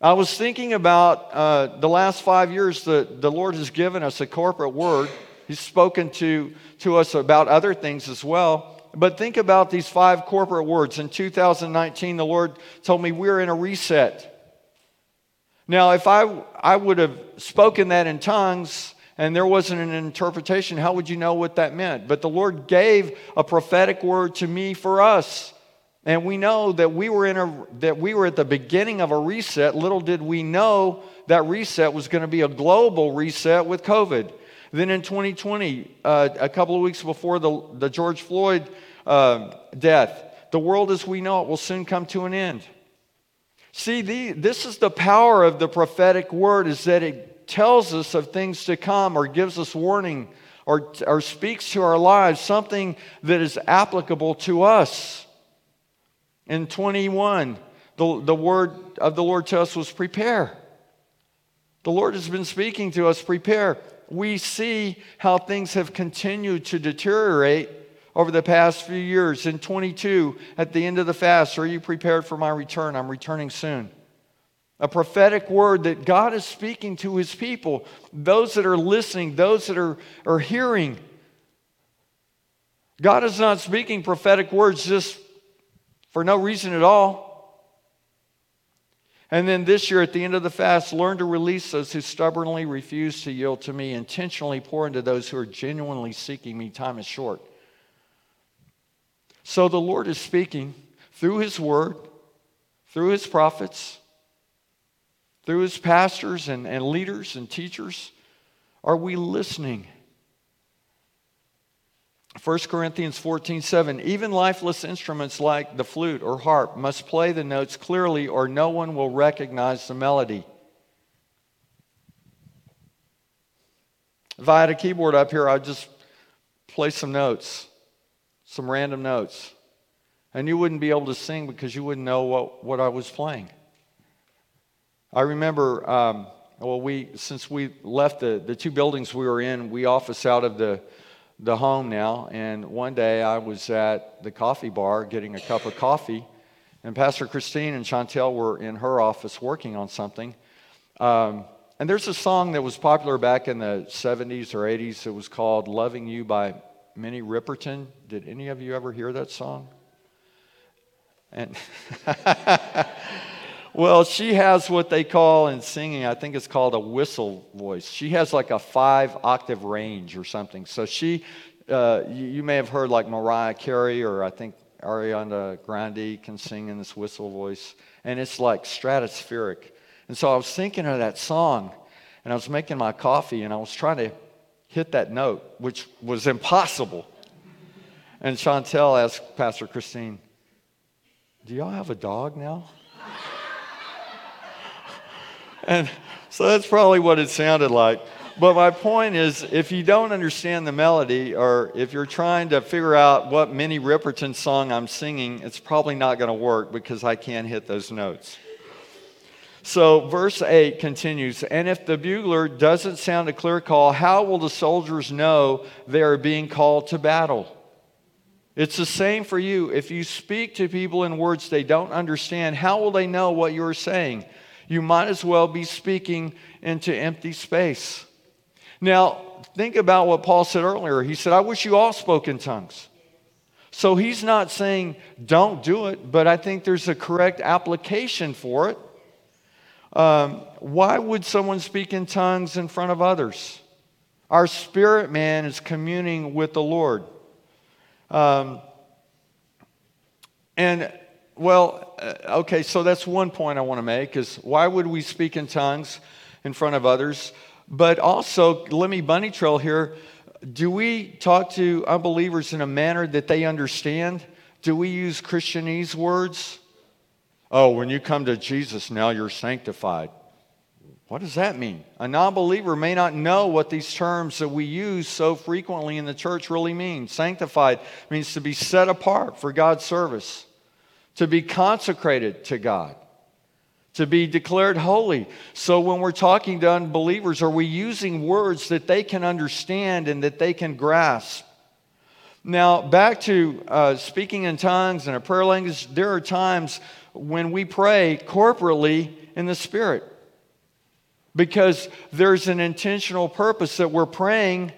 I 0.00 0.14
was 0.14 0.36
thinking 0.36 0.72
about 0.72 1.32
uh, 1.32 1.78
the 1.78 1.88
last 1.88 2.22
five 2.22 2.50
years 2.50 2.82
that 2.86 3.20
the 3.20 3.30
Lord 3.30 3.54
has 3.54 3.70
given 3.70 4.02
us 4.02 4.20
a 4.20 4.26
corporate 4.26 4.72
word. 4.72 5.08
He's 5.46 5.60
spoken 5.60 6.10
to, 6.14 6.52
to 6.80 6.96
us 6.96 7.14
about 7.14 7.46
other 7.46 7.72
things 7.72 8.08
as 8.08 8.24
well. 8.24 8.90
But 8.92 9.16
think 9.16 9.36
about 9.36 9.70
these 9.70 9.88
five 9.88 10.26
corporate 10.26 10.66
words. 10.66 10.98
In 10.98 11.08
2019, 11.08 12.16
the 12.16 12.26
Lord 12.26 12.58
told 12.82 13.00
me 13.00 13.12
we're 13.12 13.38
in 13.38 13.48
a 13.48 13.54
reset. 13.54 14.28
Now, 15.68 15.92
if 15.92 16.08
I, 16.08 16.42
I 16.58 16.74
would 16.74 16.98
have 16.98 17.16
spoken 17.36 17.88
that 17.88 18.08
in 18.08 18.18
tongues 18.18 18.93
and 19.16 19.34
there 19.34 19.46
wasn't 19.46 19.80
an 19.80 19.92
interpretation, 19.92 20.76
how 20.76 20.94
would 20.94 21.08
you 21.08 21.16
know 21.16 21.34
what 21.34 21.56
that 21.56 21.74
meant? 21.74 22.08
But 22.08 22.20
the 22.20 22.28
Lord 22.28 22.66
gave 22.66 23.16
a 23.36 23.44
prophetic 23.44 24.02
word 24.02 24.36
to 24.36 24.46
me 24.46 24.74
for 24.74 25.00
us. 25.00 25.52
And 26.04 26.24
we 26.24 26.36
know 26.36 26.72
that 26.72 26.92
we 26.92 27.08
were 27.08 27.24
in 27.24 27.36
a 27.36 27.66
that 27.80 27.96
we 27.96 28.12
were 28.12 28.26
at 28.26 28.36
the 28.36 28.44
beginning 28.44 29.00
of 29.00 29.10
a 29.10 29.18
reset. 29.18 29.74
Little 29.74 30.00
did 30.00 30.20
we 30.20 30.42
know 30.42 31.02
that 31.28 31.46
reset 31.46 31.94
was 31.94 32.08
going 32.08 32.22
to 32.22 32.28
be 32.28 32.42
a 32.42 32.48
global 32.48 33.12
reset 33.12 33.64
with 33.64 33.82
COVID. 33.82 34.30
Then 34.70 34.90
in 34.90 35.02
2020, 35.02 35.96
uh, 36.04 36.28
a 36.38 36.48
couple 36.48 36.74
of 36.74 36.82
weeks 36.82 37.02
before 37.02 37.38
the, 37.38 37.62
the 37.78 37.88
George 37.88 38.22
Floyd 38.22 38.68
uh, 39.06 39.52
death, 39.78 40.22
the 40.50 40.58
world 40.58 40.90
as 40.90 41.06
we 41.06 41.20
know 41.20 41.42
it 41.42 41.48
will 41.48 41.56
soon 41.56 41.84
come 41.84 42.04
to 42.06 42.26
an 42.26 42.34
end. 42.34 42.62
See, 43.72 44.02
the, 44.02 44.32
this 44.32 44.66
is 44.66 44.78
the 44.78 44.90
power 44.90 45.42
of 45.42 45.58
the 45.58 45.68
prophetic 45.68 46.32
word 46.32 46.66
is 46.66 46.84
that 46.84 47.02
it 47.02 47.33
tells 47.46 47.94
us 47.94 48.14
of 48.14 48.32
things 48.32 48.64
to 48.64 48.76
come 48.76 49.16
or 49.16 49.26
gives 49.26 49.58
us 49.58 49.74
warning 49.74 50.28
or, 50.66 50.92
or 51.06 51.20
speaks 51.20 51.72
to 51.72 51.82
our 51.82 51.98
lives, 51.98 52.40
something 52.40 52.96
that 53.22 53.40
is 53.40 53.58
applicable 53.66 54.34
to 54.36 54.62
us. 54.62 55.26
In 56.46 56.66
21, 56.66 57.58
the, 57.96 58.20
the 58.20 58.34
word 58.34 58.98
of 58.98 59.16
the 59.16 59.22
Lord 59.22 59.46
to 59.48 59.60
us 59.60 59.76
was 59.76 59.90
prepare. 59.90 60.56
The 61.84 61.90
Lord 61.90 62.14
has 62.14 62.28
been 62.28 62.44
speaking 62.44 62.90
to 62.92 63.06
us, 63.08 63.20
prepare. 63.20 63.78
We 64.08 64.38
see 64.38 64.96
how 65.18 65.38
things 65.38 65.74
have 65.74 65.92
continued 65.92 66.64
to 66.66 66.78
deteriorate 66.78 67.68
over 68.14 68.30
the 68.30 68.42
past 68.42 68.86
few 68.86 68.96
years. 68.96 69.46
In 69.46 69.58
22, 69.58 70.36
at 70.56 70.72
the 70.72 70.84
end 70.86 70.98
of 70.98 71.06
the 71.06 71.14
fast, 71.14 71.58
are 71.58 71.66
you 71.66 71.80
prepared 71.80 72.24
for 72.24 72.36
my 72.36 72.48
return? 72.48 72.96
I'm 72.96 73.08
returning 73.08 73.50
soon. 73.50 73.90
A 74.84 74.88
prophetic 74.88 75.48
word 75.48 75.84
that 75.84 76.04
God 76.04 76.34
is 76.34 76.44
speaking 76.44 76.96
to 76.96 77.16
his 77.16 77.34
people, 77.34 77.86
those 78.12 78.52
that 78.52 78.66
are 78.66 78.76
listening, 78.76 79.34
those 79.34 79.68
that 79.68 79.78
are, 79.78 79.96
are 80.26 80.38
hearing. 80.38 80.98
God 83.00 83.24
is 83.24 83.40
not 83.40 83.60
speaking 83.60 84.02
prophetic 84.02 84.52
words 84.52 84.84
just 84.84 85.18
for 86.10 86.22
no 86.22 86.36
reason 86.36 86.74
at 86.74 86.82
all. 86.82 87.64
And 89.30 89.48
then 89.48 89.64
this 89.64 89.90
year, 89.90 90.02
at 90.02 90.12
the 90.12 90.22
end 90.22 90.34
of 90.34 90.42
the 90.42 90.50
fast, 90.50 90.92
learn 90.92 91.16
to 91.16 91.24
release 91.24 91.70
those 91.70 91.90
who 91.90 92.02
stubbornly 92.02 92.66
refuse 92.66 93.22
to 93.22 93.32
yield 93.32 93.62
to 93.62 93.72
me, 93.72 93.94
intentionally 93.94 94.60
pour 94.60 94.86
into 94.86 95.00
those 95.00 95.30
who 95.30 95.38
are 95.38 95.46
genuinely 95.46 96.12
seeking 96.12 96.58
me. 96.58 96.68
Time 96.68 96.98
is 96.98 97.06
short. 97.06 97.40
So 99.44 99.68
the 99.68 99.80
Lord 99.80 100.08
is 100.08 100.18
speaking 100.18 100.74
through 101.12 101.38
His 101.38 101.58
Word, 101.58 101.96
through 102.88 103.12
His 103.12 103.26
prophets, 103.26 103.98
through 105.46 105.60
His 105.60 105.78
pastors 105.78 106.48
and, 106.48 106.66
and 106.66 106.84
leaders 106.84 107.36
and 107.36 107.48
teachers. 107.48 108.12
Are 108.82 108.96
we 108.96 109.16
listening? 109.16 109.86
1 112.42 112.58
Corinthians 112.68 113.18
14, 113.18 113.62
7. 113.62 114.00
Even 114.00 114.32
lifeless 114.32 114.84
instruments 114.84 115.38
like 115.38 115.76
the 115.76 115.84
flute 115.84 116.22
or 116.22 116.38
harp 116.38 116.76
must 116.76 117.06
play 117.06 117.32
the 117.32 117.44
notes 117.44 117.76
clearly, 117.76 118.26
or 118.26 118.48
no 118.48 118.70
one 118.70 118.94
will 118.94 119.10
recognize 119.10 119.86
the 119.86 119.94
melody. 119.94 120.44
If 124.36 124.48
I 124.48 124.60
had 124.60 124.70
a 124.70 124.74
keyboard 124.74 125.14
up 125.14 125.30
here, 125.30 125.48
I'd 125.48 125.64
just 125.64 125.88
play 126.66 126.90
some 126.90 127.12
notes, 127.12 127.68
some 128.44 128.68
random 128.68 129.02
notes. 129.02 129.52
And 130.32 130.48
you 130.48 130.58
wouldn't 130.58 130.80
be 130.80 130.90
able 130.90 131.06
to 131.06 131.14
sing 131.14 131.46
because 131.46 131.72
you 131.74 131.84
wouldn't 131.84 132.04
know 132.04 132.22
what, 132.24 132.64
what 132.64 132.80
I 132.80 132.88
was 132.88 133.08
playing. 133.08 133.48
I 135.14 135.22
remember, 135.22 135.88
um, 135.88 136.26
well, 136.58 136.80
we, 136.80 137.10
since 137.14 137.50
we 137.50 137.72
left 137.82 138.20
the, 138.20 138.42
the 138.44 138.56
two 138.56 138.70
buildings 138.70 139.14
we 139.14 139.26
were 139.26 139.40
in, 139.40 139.70
we 139.70 139.84
office 139.84 140.26
out 140.26 140.44
of 140.44 140.58
the 140.58 140.80
the 141.38 141.56
home 141.56 141.88
now. 141.88 142.28
And 142.30 142.64
one 142.64 142.94
day 142.94 143.22
I 143.22 143.38
was 143.38 143.70
at 143.70 144.22
the 144.22 144.30
coffee 144.30 144.70
bar 144.70 145.04
getting 145.04 145.34
a 145.34 145.40
cup 145.40 145.66
of 145.66 145.76
coffee, 145.76 146.24
and 146.82 146.94
Pastor 146.94 147.26
Christine 147.26 147.74
and 147.74 147.84
Chantel 147.84 148.34
were 148.34 148.58
in 148.58 148.76
her 148.76 149.00
office 149.00 149.40
working 149.40 149.76
on 149.76 149.88
something. 149.88 150.34
Um, 151.00 151.44
and 151.78 151.90
there's 151.90 152.08
a 152.08 152.14
song 152.14 152.52
that 152.52 152.62
was 152.62 152.76
popular 152.76 153.18
back 153.18 153.48
in 153.48 153.58
the 153.58 153.86
70s 153.88 154.54
or 154.54 154.60
80s. 154.60 155.06
It 155.06 155.10
was 155.10 155.28
called 155.28 155.66
Loving 155.66 156.06
You 156.06 156.24
by 156.24 156.54
Minnie 156.94 157.22
Riperton. 157.22 157.88
Did 158.06 158.28
any 158.28 158.48
of 158.48 158.62
you 158.62 158.74
ever 158.76 158.92
hear 158.92 159.12
that 159.12 159.30
song? 159.30 159.68
And 161.32 161.56
Well, 163.76 164.04
she 164.04 164.34
has 164.34 164.70
what 164.70 164.88
they 164.88 165.02
call 165.02 165.48
in 165.48 165.60
singing, 165.60 166.06
I 166.06 166.14
think 166.14 166.36
it's 166.36 166.46
called 166.46 166.74
a 166.74 166.78
whistle 166.78 167.44
voice. 167.54 167.90
She 167.90 168.10
has 168.10 168.32
like 168.32 168.52
a 168.52 168.60
five 168.60 169.16
octave 169.24 169.64
range 169.64 170.16
or 170.16 170.22
something. 170.22 170.64
So 170.64 170.86
she, 170.86 171.24
uh, 171.68 172.02
you, 172.08 172.24
you, 172.26 172.42
may 172.44 172.54
have 172.54 172.68
heard 172.68 172.88
like 172.88 173.08
Mariah 173.08 173.52
Carey 173.54 174.04
or 174.04 174.22
I 174.22 174.30
think 174.30 174.54
Ariana 174.80 175.60
Grande 175.64 176.22
can 176.22 176.38
sing 176.38 176.68
in 176.68 176.78
this 176.78 176.96
whistle 176.96 177.32
voice. 177.32 177.74
And 178.04 178.20
it's 178.20 178.38
like 178.38 178.62
stratospheric. 178.62 179.72
And 180.06 180.16
so 180.16 180.32
I 180.32 180.36
was 180.36 180.48
thinking 180.54 180.86
of 180.86 181.00
that 181.00 181.18
song 181.18 181.72
and 182.24 182.32
I 182.32 182.36
was 182.36 182.48
making 182.48 182.78
my 182.78 182.92
coffee 182.92 183.42
and 183.42 183.52
I 183.52 183.56
was 183.56 183.74
trying 183.74 183.96
to 183.96 184.12
hit 184.68 184.92
that 184.92 185.10
note, 185.10 185.42
which 185.58 185.88
was 186.00 186.28
impossible. 186.28 187.08
And 188.20 188.36
Chantel 188.36 189.02
asked 189.02 189.36
Pastor 189.36 189.66
Christine, 189.66 190.20
Do 191.44 191.54
y'all 191.54 191.70
have 191.70 191.90
a 191.90 191.96
dog 191.96 192.36
now? 192.36 192.68
And 195.66 195.90
so 196.30 196.46
that's 196.48 196.66
probably 196.66 196.98
what 196.98 197.18
it 197.18 197.28
sounded 197.28 197.70
like. 197.70 198.00
But 198.38 198.54
my 198.54 198.72
point 198.72 199.14
is, 199.14 199.44
if 199.44 199.70
you 199.70 199.84
don't 199.84 200.10
understand 200.10 200.66
the 200.66 200.72
melody, 200.72 201.36
or 201.36 201.70
if 201.76 201.92
you're 201.92 202.06
trying 202.06 202.48
to 202.48 202.60
figure 202.60 202.96
out 202.96 203.30
what 203.30 203.52
Minnie 203.52 203.78
Riperton 203.78 204.34
song 204.34 204.72
I'm 204.72 204.88
singing, 204.88 205.40
it's 205.40 205.60
probably 205.60 205.94
not 205.94 206.18
going 206.18 206.28
to 206.28 206.34
work 206.34 206.72
because 206.72 207.04
I 207.04 207.14
can't 207.14 207.46
hit 207.46 207.68
those 207.68 207.92
notes. 207.92 208.36
So, 209.62 210.08
verse 210.08 210.42
8 210.42 210.80
continues 210.80 211.44
And 211.44 211.68
if 211.68 211.86
the 211.86 211.96
bugler 211.96 212.48
doesn't 212.48 212.96
sound 212.96 213.28
a 213.28 213.32
clear 213.32 213.60
call, 213.60 213.92
how 213.92 214.24
will 214.24 214.38
the 214.38 214.50
soldiers 214.50 215.12
know 215.12 215.64
they 215.86 216.02
are 216.02 216.18
being 216.18 216.48
called 216.48 216.88
to 216.88 216.98
battle? 216.98 217.56
It's 218.56 218.76
the 218.76 218.86
same 218.86 219.24
for 219.24 219.38
you. 219.38 219.70
If 219.70 219.90
you 219.90 220.04
speak 220.04 220.56
to 220.56 220.68
people 220.68 221.04
in 221.04 221.18
words 221.18 221.48
they 221.48 221.64
don't 221.64 221.92
understand, 221.92 222.56
how 222.56 222.80
will 222.80 222.90
they 222.90 223.06
know 223.06 223.30
what 223.30 223.52
you're 223.52 223.74
saying? 223.74 224.24
You 224.68 224.82
might 224.82 225.08
as 225.08 225.24
well 225.24 225.46
be 225.48 225.64
speaking 225.64 226.34
into 226.62 226.94
empty 226.94 227.32
space. 227.32 228.04
Now, 228.80 229.22
think 229.56 229.76
about 229.76 230.06
what 230.06 230.22
Paul 230.22 230.44
said 230.44 230.64
earlier. 230.64 231.02
He 231.02 231.14
said, 231.14 231.32
I 231.32 231.40
wish 231.40 231.64
you 231.64 231.76
all 231.76 231.92
spoke 231.92 232.28
in 232.28 232.38
tongues. 232.38 232.88
So 233.70 233.96
he's 233.96 234.22
not 234.22 234.50
saying 234.50 234.96
don't 235.24 235.62
do 235.62 235.88
it, 235.88 236.10
but 236.10 236.26
I 236.26 236.36
think 236.36 236.64
there's 236.64 236.88
a 236.88 236.94
correct 236.94 237.40
application 237.40 238.32
for 238.32 238.70
it. 238.70 238.78
Um, 239.92 240.42
why 240.58 240.98
would 240.98 241.24
someone 241.24 241.60
speak 241.60 241.92
in 241.92 242.06
tongues 242.06 242.56
in 242.56 242.68
front 242.68 242.92
of 242.92 243.02
others? 243.02 243.60
Our 244.30 244.46
spirit 244.46 245.10
man 245.10 245.44
is 245.44 245.60
communing 245.60 246.34
with 246.34 246.52
the 246.52 246.62
Lord. 246.62 247.04
Um, 248.10 248.60
and, 250.56 250.92
well, 251.36 251.83
Uh, 251.98 252.14
okay, 252.40 252.62
so 252.62 252.82
that's 252.82 253.06
one 253.06 253.30
point 253.30 253.58
I 253.58 253.62
want 253.62 253.78
to 253.78 253.82
make 253.82 254.16
is 254.16 254.36
why 254.36 254.66
would 254.66 254.86
we 254.86 255.00
speak 255.00 255.36
in 255.36 255.46
tongues 255.46 256.00
in 256.44 256.52
front 256.52 256.74
of 256.74 256.86
others? 256.86 257.32
But 257.68 257.98
also, 257.98 258.64
let 258.66 258.90
me 258.90 259.00
bunny 259.00 259.30
trail 259.30 259.58
here. 259.58 259.96
Do 260.52 260.70
we 260.70 261.08
talk 261.08 261.50
to 261.52 261.84
unbelievers 261.86 262.52
in 262.52 262.60
a 262.60 262.66
manner 262.66 263.06
that 263.06 263.28
they 263.28 263.44
understand? 263.44 264.24
Do 264.62 264.76
we 264.76 264.88
use 264.88 265.20
Christianese 265.20 265.94
words? 265.94 266.58
Oh, 267.50 267.70
when 267.70 267.88
you 267.88 268.00
come 268.00 268.24
to 268.26 268.36
Jesus, 268.36 268.90
now 268.90 269.10
you're 269.10 269.30
sanctified. 269.30 270.10
What 271.08 271.20
does 271.20 271.34
that 271.34 271.58
mean? 271.58 271.84
A 271.98 272.08
non 272.08 272.34
believer 272.34 272.74
may 272.74 272.94
not 272.94 273.14
know 273.14 273.46
what 273.46 273.70
these 273.70 273.92
terms 273.94 274.38
that 274.38 274.48
we 274.48 274.64
use 274.64 275.06
so 275.06 275.34
frequently 275.34 275.96
in 275.98 276.06
the 276.06 276.14
church 276.14 276.50
really 276.50 276.74
mean. 276.74 277.08
Sanctified 277.08 277.80
means 278.10 278.34
to 278.34 278.40
be 278.40 278.54
set 278.54 278.88
apart 278.88 279.38
for 279.38 279.52
God's 279.52 279.84
service, 279.84 280.46
to 281.16 281.26
be 281.26 281.42
consecrated 281.42 282.44
to 282.44 282.58
God 282.58 282.96
to 283.94 284.06
be 284.06 284.26
declared 284.26 284.76
holy. 284.76 285.28
So 285.52 285.80
when 285.80 286.00
we're 286.00 286.12
talking 286.12 286.60
to 286.60 286.70
unbelievers, 286.70 287.42
are 287.42 287.50
we 287.50 287.64
using 287.64 288.26
words 288.26 288.68
that 288.68 288.86
they 288.86 289.02
can 289.02 289.24
understand 289.24 290.08
and 290.08 290.22
that 290.24 290.38
they 290.38 290.52
can 290.52 290.74
grasp? 290.76 291.44
Now, 292.42 292.82
back 292.82 293.22
to 293.22 293.64
uh, 293.68 293.96
speaking 293.96 294.42
in 294.42 294.56
tongues 294.56 295.06
and 295.06 295.16
a 295.16 295.20
prayer 295.20 295.44
language, 295.44 295.86
there 295.94 296.12
are 296.12 296.20
times 296.20 296.80
when 297.12 297.52
we 297.52 297.64
pray 297.64 298.20
corporately 298.26 299.14
in 299.36 299.46
the 299.46 299.54
Spirit 299.54 300.04
because 301.36 301.88
there's 302.12 302.48
an 302.48 302.60
intentional 302.60 303.28
purpose 303.28 303.78
that 303.78 303.90
we're 303.90 304.06
praying 304.06 304.72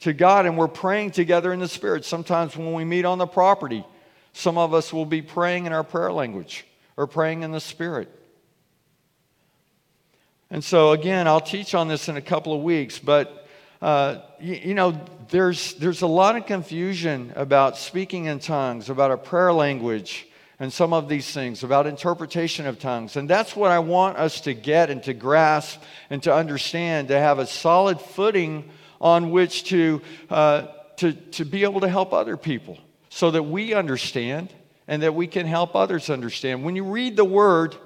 to 0.00 0.12
God 0.12 0.46
and 0.46 0.56
we're 0.56 0.68
praying 0.68 1.10
together 1.12 1.52
in 1.52 1.60
the 1.60 1.68
Spirit. 1.68 2.04
Sometimes 2.04 2.56
when 2.56 2.74
we 2.74 2.84
meet 2.84 3.06
on 3.06 3.18
the 3.18 3.26
property, 3.26 3.84
some 4.32 4.58
of 4.58 4.74
us 4.74 4.92
will 4.92 5.06
be 5.06 5.22
praying 5.22 5.66
in 5.66 5.72
our 5.72 5.84
prayer 5.84 6.12
language 6.12 6.64
or 6.96 7.06
praying 7.06 7.42
in 7.42 7.52
the 7.52 7.60
Spirit. 7.60 8.08
And 10.50 10.64
so, 10.64 10.92
again, 10.92 11.28
I'll 11.28 11.40
teach 11.40 11.74
on 11.74 11.88
this 11.88 12.08
in 12.08 12.16
a 12.16 12.20
couple 12.20 12.52
of 12.52 12.62
weeks, 12.62 12.98
but 12.98 13.46
uh, 13.80 14.18
you, 14.40 14.54
you, 14.54 14.74
know, 14.74 15.00
there's, 15.28 15.74
there's 15.74 16.02
a 16.02 16.06
lot 16.06 16.36
of 16.36 16.46
confusion 16.46 17.32
about 17.36 17.78
speaking 17.78 18.24
in 18.24 18.40
tongues, 18.40 18.90
about 18.90 19.12
a 19.12 19.16
prayer 19.16 19.52
language, 19.52 20.26
and 20.58 20.72
some 20.72 20.92
of 20.92 21.08
these 21.08 21.30
things, 21.32 21.62
about 21.62 21.86
interpretation 21.86 22.66
of 22.66 22.78
tongues. 22.78 23.16
And 23.16 23.30
that's 23.30 23.56
what 23.56 23.70
I 23.70 23.78
want 23.78 24.18
us 24.18 24.42
to 24.42 24.52
get 24.52 24.90
and 24.90 25.02
to 25.04 25.14
grasp 25.14 25.80
and 26.10 26.22
to 26.24 26.34
understand, 26.34 27.08
to 27.08 27.18
have 27.18 27.38
a 27.38 27.46
solid 27.46 28.00
footing 28.00 28.68
on 29.00 29.30
which 29.30 29.64
to, 29.64 30.02
uh, 30.28 30.66
to, 30.96 31.12
to 31.12 31.44
be 31.44 31.62
able 31.62 31.80
to 31.80 31.88
help 31.88 32.12
other 32.12 32.36
people 32.36 32.78
so 33.10 33.30
that 33.32 33.42
we 33.42 33.74
understand 33.74 34.48
and 34.88 35.02
that 35.02 35.14
we 35.14 35.26
can 35.26 35.44
help 35.44 35.76
others 35.76 36.08
understand. 36.08 36.64
When 36.64 36.74
you 36.74 36.84
read 36.84 37.16
the 37.16 37.24
word, 37.24 37.76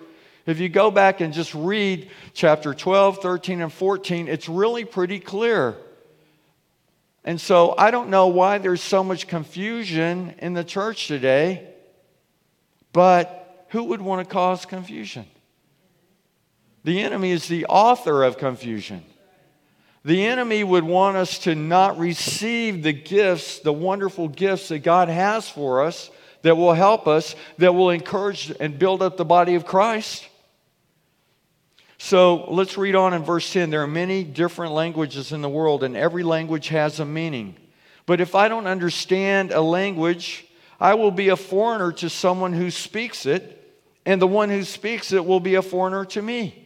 if 0.46 0.60
you 0.60 0.68
go 0.68 0.90
back 0.90 1.20
and 1.20 1.34
just 1.34 1.54
read 1.54 2.10
chapter 2.34 2.72
12, 2.72 3.18
13, 3.18 3.62
and 3.62 3.72
14, 3.72 4.28
it's 4.28 4.48
really 4.48 4.84
pretty 4.84 5.18
clear. 5.18 5.76
And 7.24 7.40
so 7.40 7.74
I 7.76 7.90
don't 7.90 8.10
know 8.10 8.28
why 8.28 8.58
there's 8.58 8.82
so 8.82 9.02
much 9.02 9.26
confusion 9.26 10.34
in 10.38 10.52
the 10.52 10.62
church 10.62 11.08
today, 11.08 11.66
but 12.92 13.66
who 13.70 13.84
would 13.84 14.02
want 14.02 14.26
to 14.26 14.32
cause 14.32 14.66
confusion? 14.66 15.24
The 16.84 17.00
enemy 17.00 17.30
is 17.30 17.48
the 17.48 17.64
author 17.64 18.22
of 18.22 18.36
confusion. 18.36 19.02
The 20.04 20.26
enemy 20.26 20.62
would 20.62 20.84
want 20.84 21.16
us 21.16 21.38
to 21.40 21.54
not 21.54 21.98
receive 21.98 22.82
the 22.82 22.92
gifts, 22.92 23.60
the 23.60 23.72
wonderful 23.72 24.28
gifts 24.28 24.68
that 24.68 24.80
God 24.80 25.08
has 25.08 25.48
for 25.48 25.82
us 25.82 26.10
that 26.42 26.56
will 26.56 26.74
help 26.74 27.08
us, 27.08 27.34
that 27.56 27.74
will 27.74 27.88
encourage 27.88 28.52
and 28.60 28.78
build 28.78 29.00
up 29.00 29.16
the 29.16 29.24
body 29.24 29.54
of 29.54 29.64
Christ. 29.64 30.28
So 31.96 32.44
let's 32.50 32.76
read 32.76 32.94
on 32.94 33.14
in 33.14 33.24
verse 33.24 33.50
10. 33.50 33.70
There 33.70 33.82
are 33.82 33.86
many 33.86 34.24
different 34.24 34.74
languages 34.74 35.32
in 35.32 35.40
the 35.40 35.48
world, 35.48 35.82
and 35.82 35.96
every 35.96 36.22
language 36.22 36.68
has 36.68 37.00
a 37.00 37.06
meaning. 37.06 37.56
But 38.04 38.20
if 38.20 38.34
I 38.34 38.48
don't 38.48 38.66
understand 38.66 39.52
a 39.52 39.62
language, 39.62 40.46
I 40.78 40.94
will 40.94 41.12
be 41.12 41.30
a 41.30 41.36
foreigner 41.36 41.92
to 41.92 42.10
someone 42.10 42.52
who 42.52 42.70
speaks 42.70 43.24
it, 43.24 43.74
and 44.04 44.20
the 44.20 44.26
one 44.26 44.50
who 44.50 44.64
speaks 44.64 45.12
it 45.12 45.24
will 45.24 45.40
be 45.40 45.54
a 45.54 45.62
foreigner 45.62 46.04
to 46.04 46.20
me. 46.20 46.63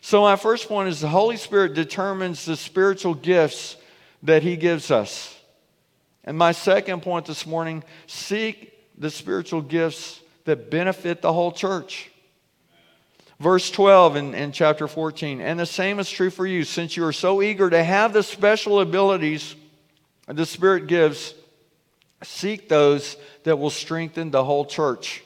So, 0.00 0.22
my 0.22 0.36
first 0.36 0.68
point 0.68 0.88
is 0.88 1.00
the 1.00 1.08
Holy 1.08 1.36
Spirit 1.36 1.74
determines 1.74 2.44
the 2.44 2.56
spiritual 2.56 3.14
gifts 3.14 3.76
that 4.22 4.42
He 4.42 4.56
gives 4.56 4.90
us. 4.90 5.36
And 6.24 6.36
my 6.36 6.52
second 6.52 7.02
point 7.02 7.26
this 7.26 7.46
morning 7.46 7.84
seek 8.06 8.72
the 8.98 9.10
spiritual 9.10 9.62
gifts 9.62 10.20
that 10.44 10.70
benefit 10.70 11.22
the 11.22 11.32
whole 11.32 11.52
church. 11.52 12.10
Verse 13.38 13.70
12 13.70 14.16
in, 14.16 14.34
in 14.34 14.52
chapter 14.52 14.86
14. 14.86 15.40
And 15.40 15.58
the 15.58 15.66
same 15.66 15.98
is 15.98 16.10
true 16.10 16.30
for 16.30 16.46
you, 16.46 16.64
since 16.64 16.96
you 16.96 17.04
are 17.06 17.12
so 17.12 17.40
eager 17.40 17.70
to 17.70 17.82
have 17.82 18.12
the 18.12 18.22
special 18.22 18.80
abilities 18.80 19.56
the 20.26 20.46
Spirit 20.46 20.86
gives, 20.86 21.34
seek 22.22 22.68
those 22.68 23.16
that 23.44 23.58
will 23.58 23.70
strengthen 23.70 24.30
the 24.30 24.44
whole 24.44 24.64
church. 24.64 25.24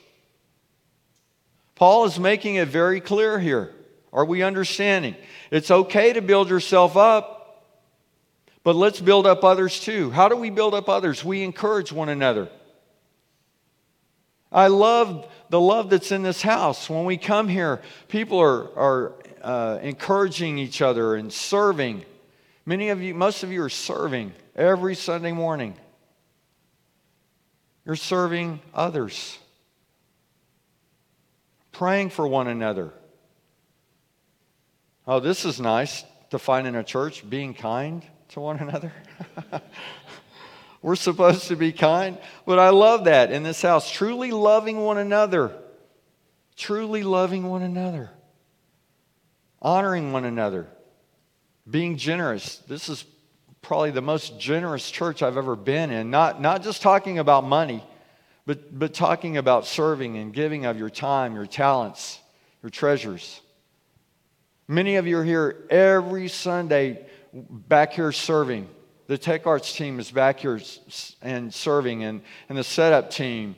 Paul 1.74 2.04
is 2.04 2.18
making 2.18 2.54
it 2.54 2.68
very 2.68 3.00
clear 3.00 3.38
here. 3.38 3.72
Are 4.14 4.24
we 4.24 4.44
understanding? 4.44 5.16
It's 5.50 5.72
okay 5.72 6.12
to 6.12 6.22
build 6.22 6.48
yourself 6.48 6.96
up, 6.96 7.66
but 8.62 8.77
let's 8.77 9.00
build 9.00 9.27
up 9.27 9.42
others 9.42 9.81
too. 9.81 10.11
How 10.11 10.29
do 10.29 10.37
we 10.37 10.50
build 10.50 10.72
up 10.72 10.88
others? 10.88 11.24
We 11.24 11.42
encourage 11.42 11.90
one 11.90 12.09
another. 12.09 12.48
I 14.53 14.68
love 14.68 15.29
the 15.50 15.61
love 15.61 15.90
that's 15.90 16.12
in 16.12 16.22
this 16.22 16.40
house. 16.40 16.88
When 16.88 17.05
we 17.05 17.16
come 17.16 17.48
here, 17.48 17.83
people 18.07 18.38
are, 18.38 18.79
are 18.79 19.12
uh, 19.42 19.79
encouraging 19.83 20.59
each 20.59 20.81
other 20.81 21.16
and 21.16 21.33
serving. 21.33 22.05
Many 22.64 22.90
of 22.90 23.03
you, 23.03 23.14
most 23.14 23.42
of 23.42 23.50
you 23.50 23.64
are 23.64 23.68
serving 23.68 24.33
every 24.55 24.94
Sunday 24.94 25.33
morning. 25.33 25.74
You're 27.85 27.96
serving 27.96 28.61
others, 28.72 29.37
praying 31.72 32.11
for 32.11 32.29
one 32.29 32.46
another. 32.46 32.92
Oh, 35.06 35.20
this 35.20 35.44
is 35.44 35.60
nice 35.60 36.04
to 36.30 36.38
find 36.38 36.66
in 36.66 36.74
a 36.74 36.84
church 36.84 37.28
being 37.28 37.54
kind 37.54 38.02
to 38.30 38.40
one 38.40 38.58
another. 38.58 38.92
We're 40.82 40.96
supposed 40.96 41.48
to 41.48 41.56
be 41.56 41.72
kind. 41.72 42.18
But 42.46 42.58
I 42.58 42.70
love 42.70 43.04
that 43.04 43.30
in 43.32 43.42
this 43.42 43.62
house. 43.62 43.90
Truly 43.90 44.30
loving 44.30 44.78
one 44.78 44.98
another. 44.98 45.54
Truly 46.56 47.02
loving 47.02 47.44
one 47.48 47.62
another. 47.62 48.10
Honoring 49.62 50.12
one 50.12 50.24
another. 50.24 50.66
Being 51.68 51.96
generous. 51.96 52.58
This 52.68 52.88
is 52.88 53.04
probably 53.62 53.90
the 53.90 54.02
most 54.02 54.38
generous 54.38 54.90
church 54.90 55.22
I've 55.22 55.38
ever 55.38 55.56
been 55.56 55.90
in. 55.90 56.10
Not, 56.10 56.40
not 56.40 56.62
just 56.62 56.82
talking 56.82 57.18
about 57.18 57.44
money, 57.44 57.82
but, 58.46 58.78
but 58.78 58.92
talking 58.92 59.36
about 59.36 59.66
serving 59.66 60.16
and 60.16 60.32
giving 60.32 60.66
of 60.66 60.78
your 60.78 60.90
time, 60.90 61.34
your 61.34 61.46
talents, 61.46 62.20
your 62.62 62.70
treasures. 62.70 63.40
Many 64.66 64.96
of 64.96 65.07
you 65.07 65.18
are 65.18 65.24
here 65.24 65.66
every 65.68 66.29
Sunday 66.29 67.05
back 67.33 67.92
here 67.92 68.12
serving. 68.12 68.68
The 69.09 69.18
Tech 69.18 69.46
Arts 69.46 69.74
team 69.77 70.00
is 70.00 70.11
back 70.11 70.40
here 70.40 70.59
and 71.20 71.53
serving, 71.53 72.05
and, 72.05 72.22
and 72.48 72.57
the 72.57 72.64
setup 72.64 73.11
team 73.11 73.57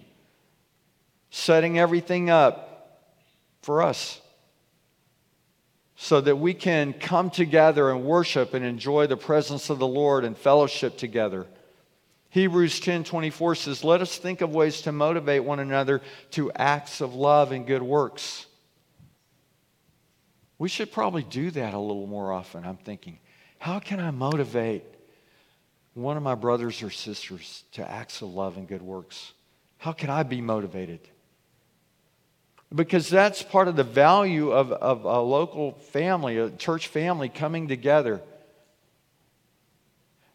setting 1.30 1.78
everything 1.78 2.30
up 2.30 3.12
for 3.62 3.82
us. 3.82 4.20
so 5.98 6.20
that 6.20 6.36
we 6.36 6.52
can 6.52 6.92
come 6.92 7.30
together 7.30 7.90
and 7.90 8.04
worship 8.04 8.52
and 8.52 8.64
enjoy 8.64 9.06
the 9.06 9.16
presence 9.16 9.70
of 9.70 9.78
the 9.78 9.86
Lord 9.86 10.24
and 10.24 10.36
fellowship 10.36 10.98
together. 10.98 11.46
Hebrews 12.28 12.80
10:24 12.80 13.54
says, 13.54 13.82
"Let 13.82 14.02
us 14.02 14.18
think 14.18 14.42
of 14.42 14.54
ways 14.54 14.82
to 14.82 14.92
motivate 14.92 15.44
one 15.44 15.58
another 15.58 16.02
to 16.32 16.52
acts 16.52 17.00
of 17.00 17.14
love 17.14 17.50
and 17.50 17.66
good 17.66 17.82
works." 17.82 18.45
We 20.58 20.68
should 20.68 20.90
probably 20.90 21.22
do 21.22 21.50
that 21.50 21.74
a 21.74 21.78
little 21.78 22.06
more 22.06 22.32
often. 22.32 22.64
I'm 22.64 22.78
thinking, 22.78 23.18
how 23.58 23.78
can 23.78 24.00
I 24.00 24.10
motivate 24.10 24.84
one 25.94 26.16
of 26.16 26.22
my 26.22 26.34
brothers 26.34 26.82
or 26.82 26.90
sisters 26.90 27.64
to 27.72 27.90
acts 27.90 28.22
of 28.22 28.28
love 28.28 28.56
and 28.56 28.66
good 28.66 28.82
works? 28.82 29.32
How 29.78 29.92
can 29.92 30.10
I 30.10 30.22
be 30.22 30.40
motivated? 30.40 31.00
Because 32.74 33.08
that's 33.08 33.42
part 33.42 33.68
of 33.68 33.76
the 33.76 33.84
value 33.84 34.50
of, 34.50 34.72
of 34.72 35.04
a 35.04 35.20
local 35.20 35.72
family, 35.72 36.38
a 36.38 36.50
church 36.50 36.88
family 36.88 37.28
coming 37.28 37.68
together. 37.68 38.20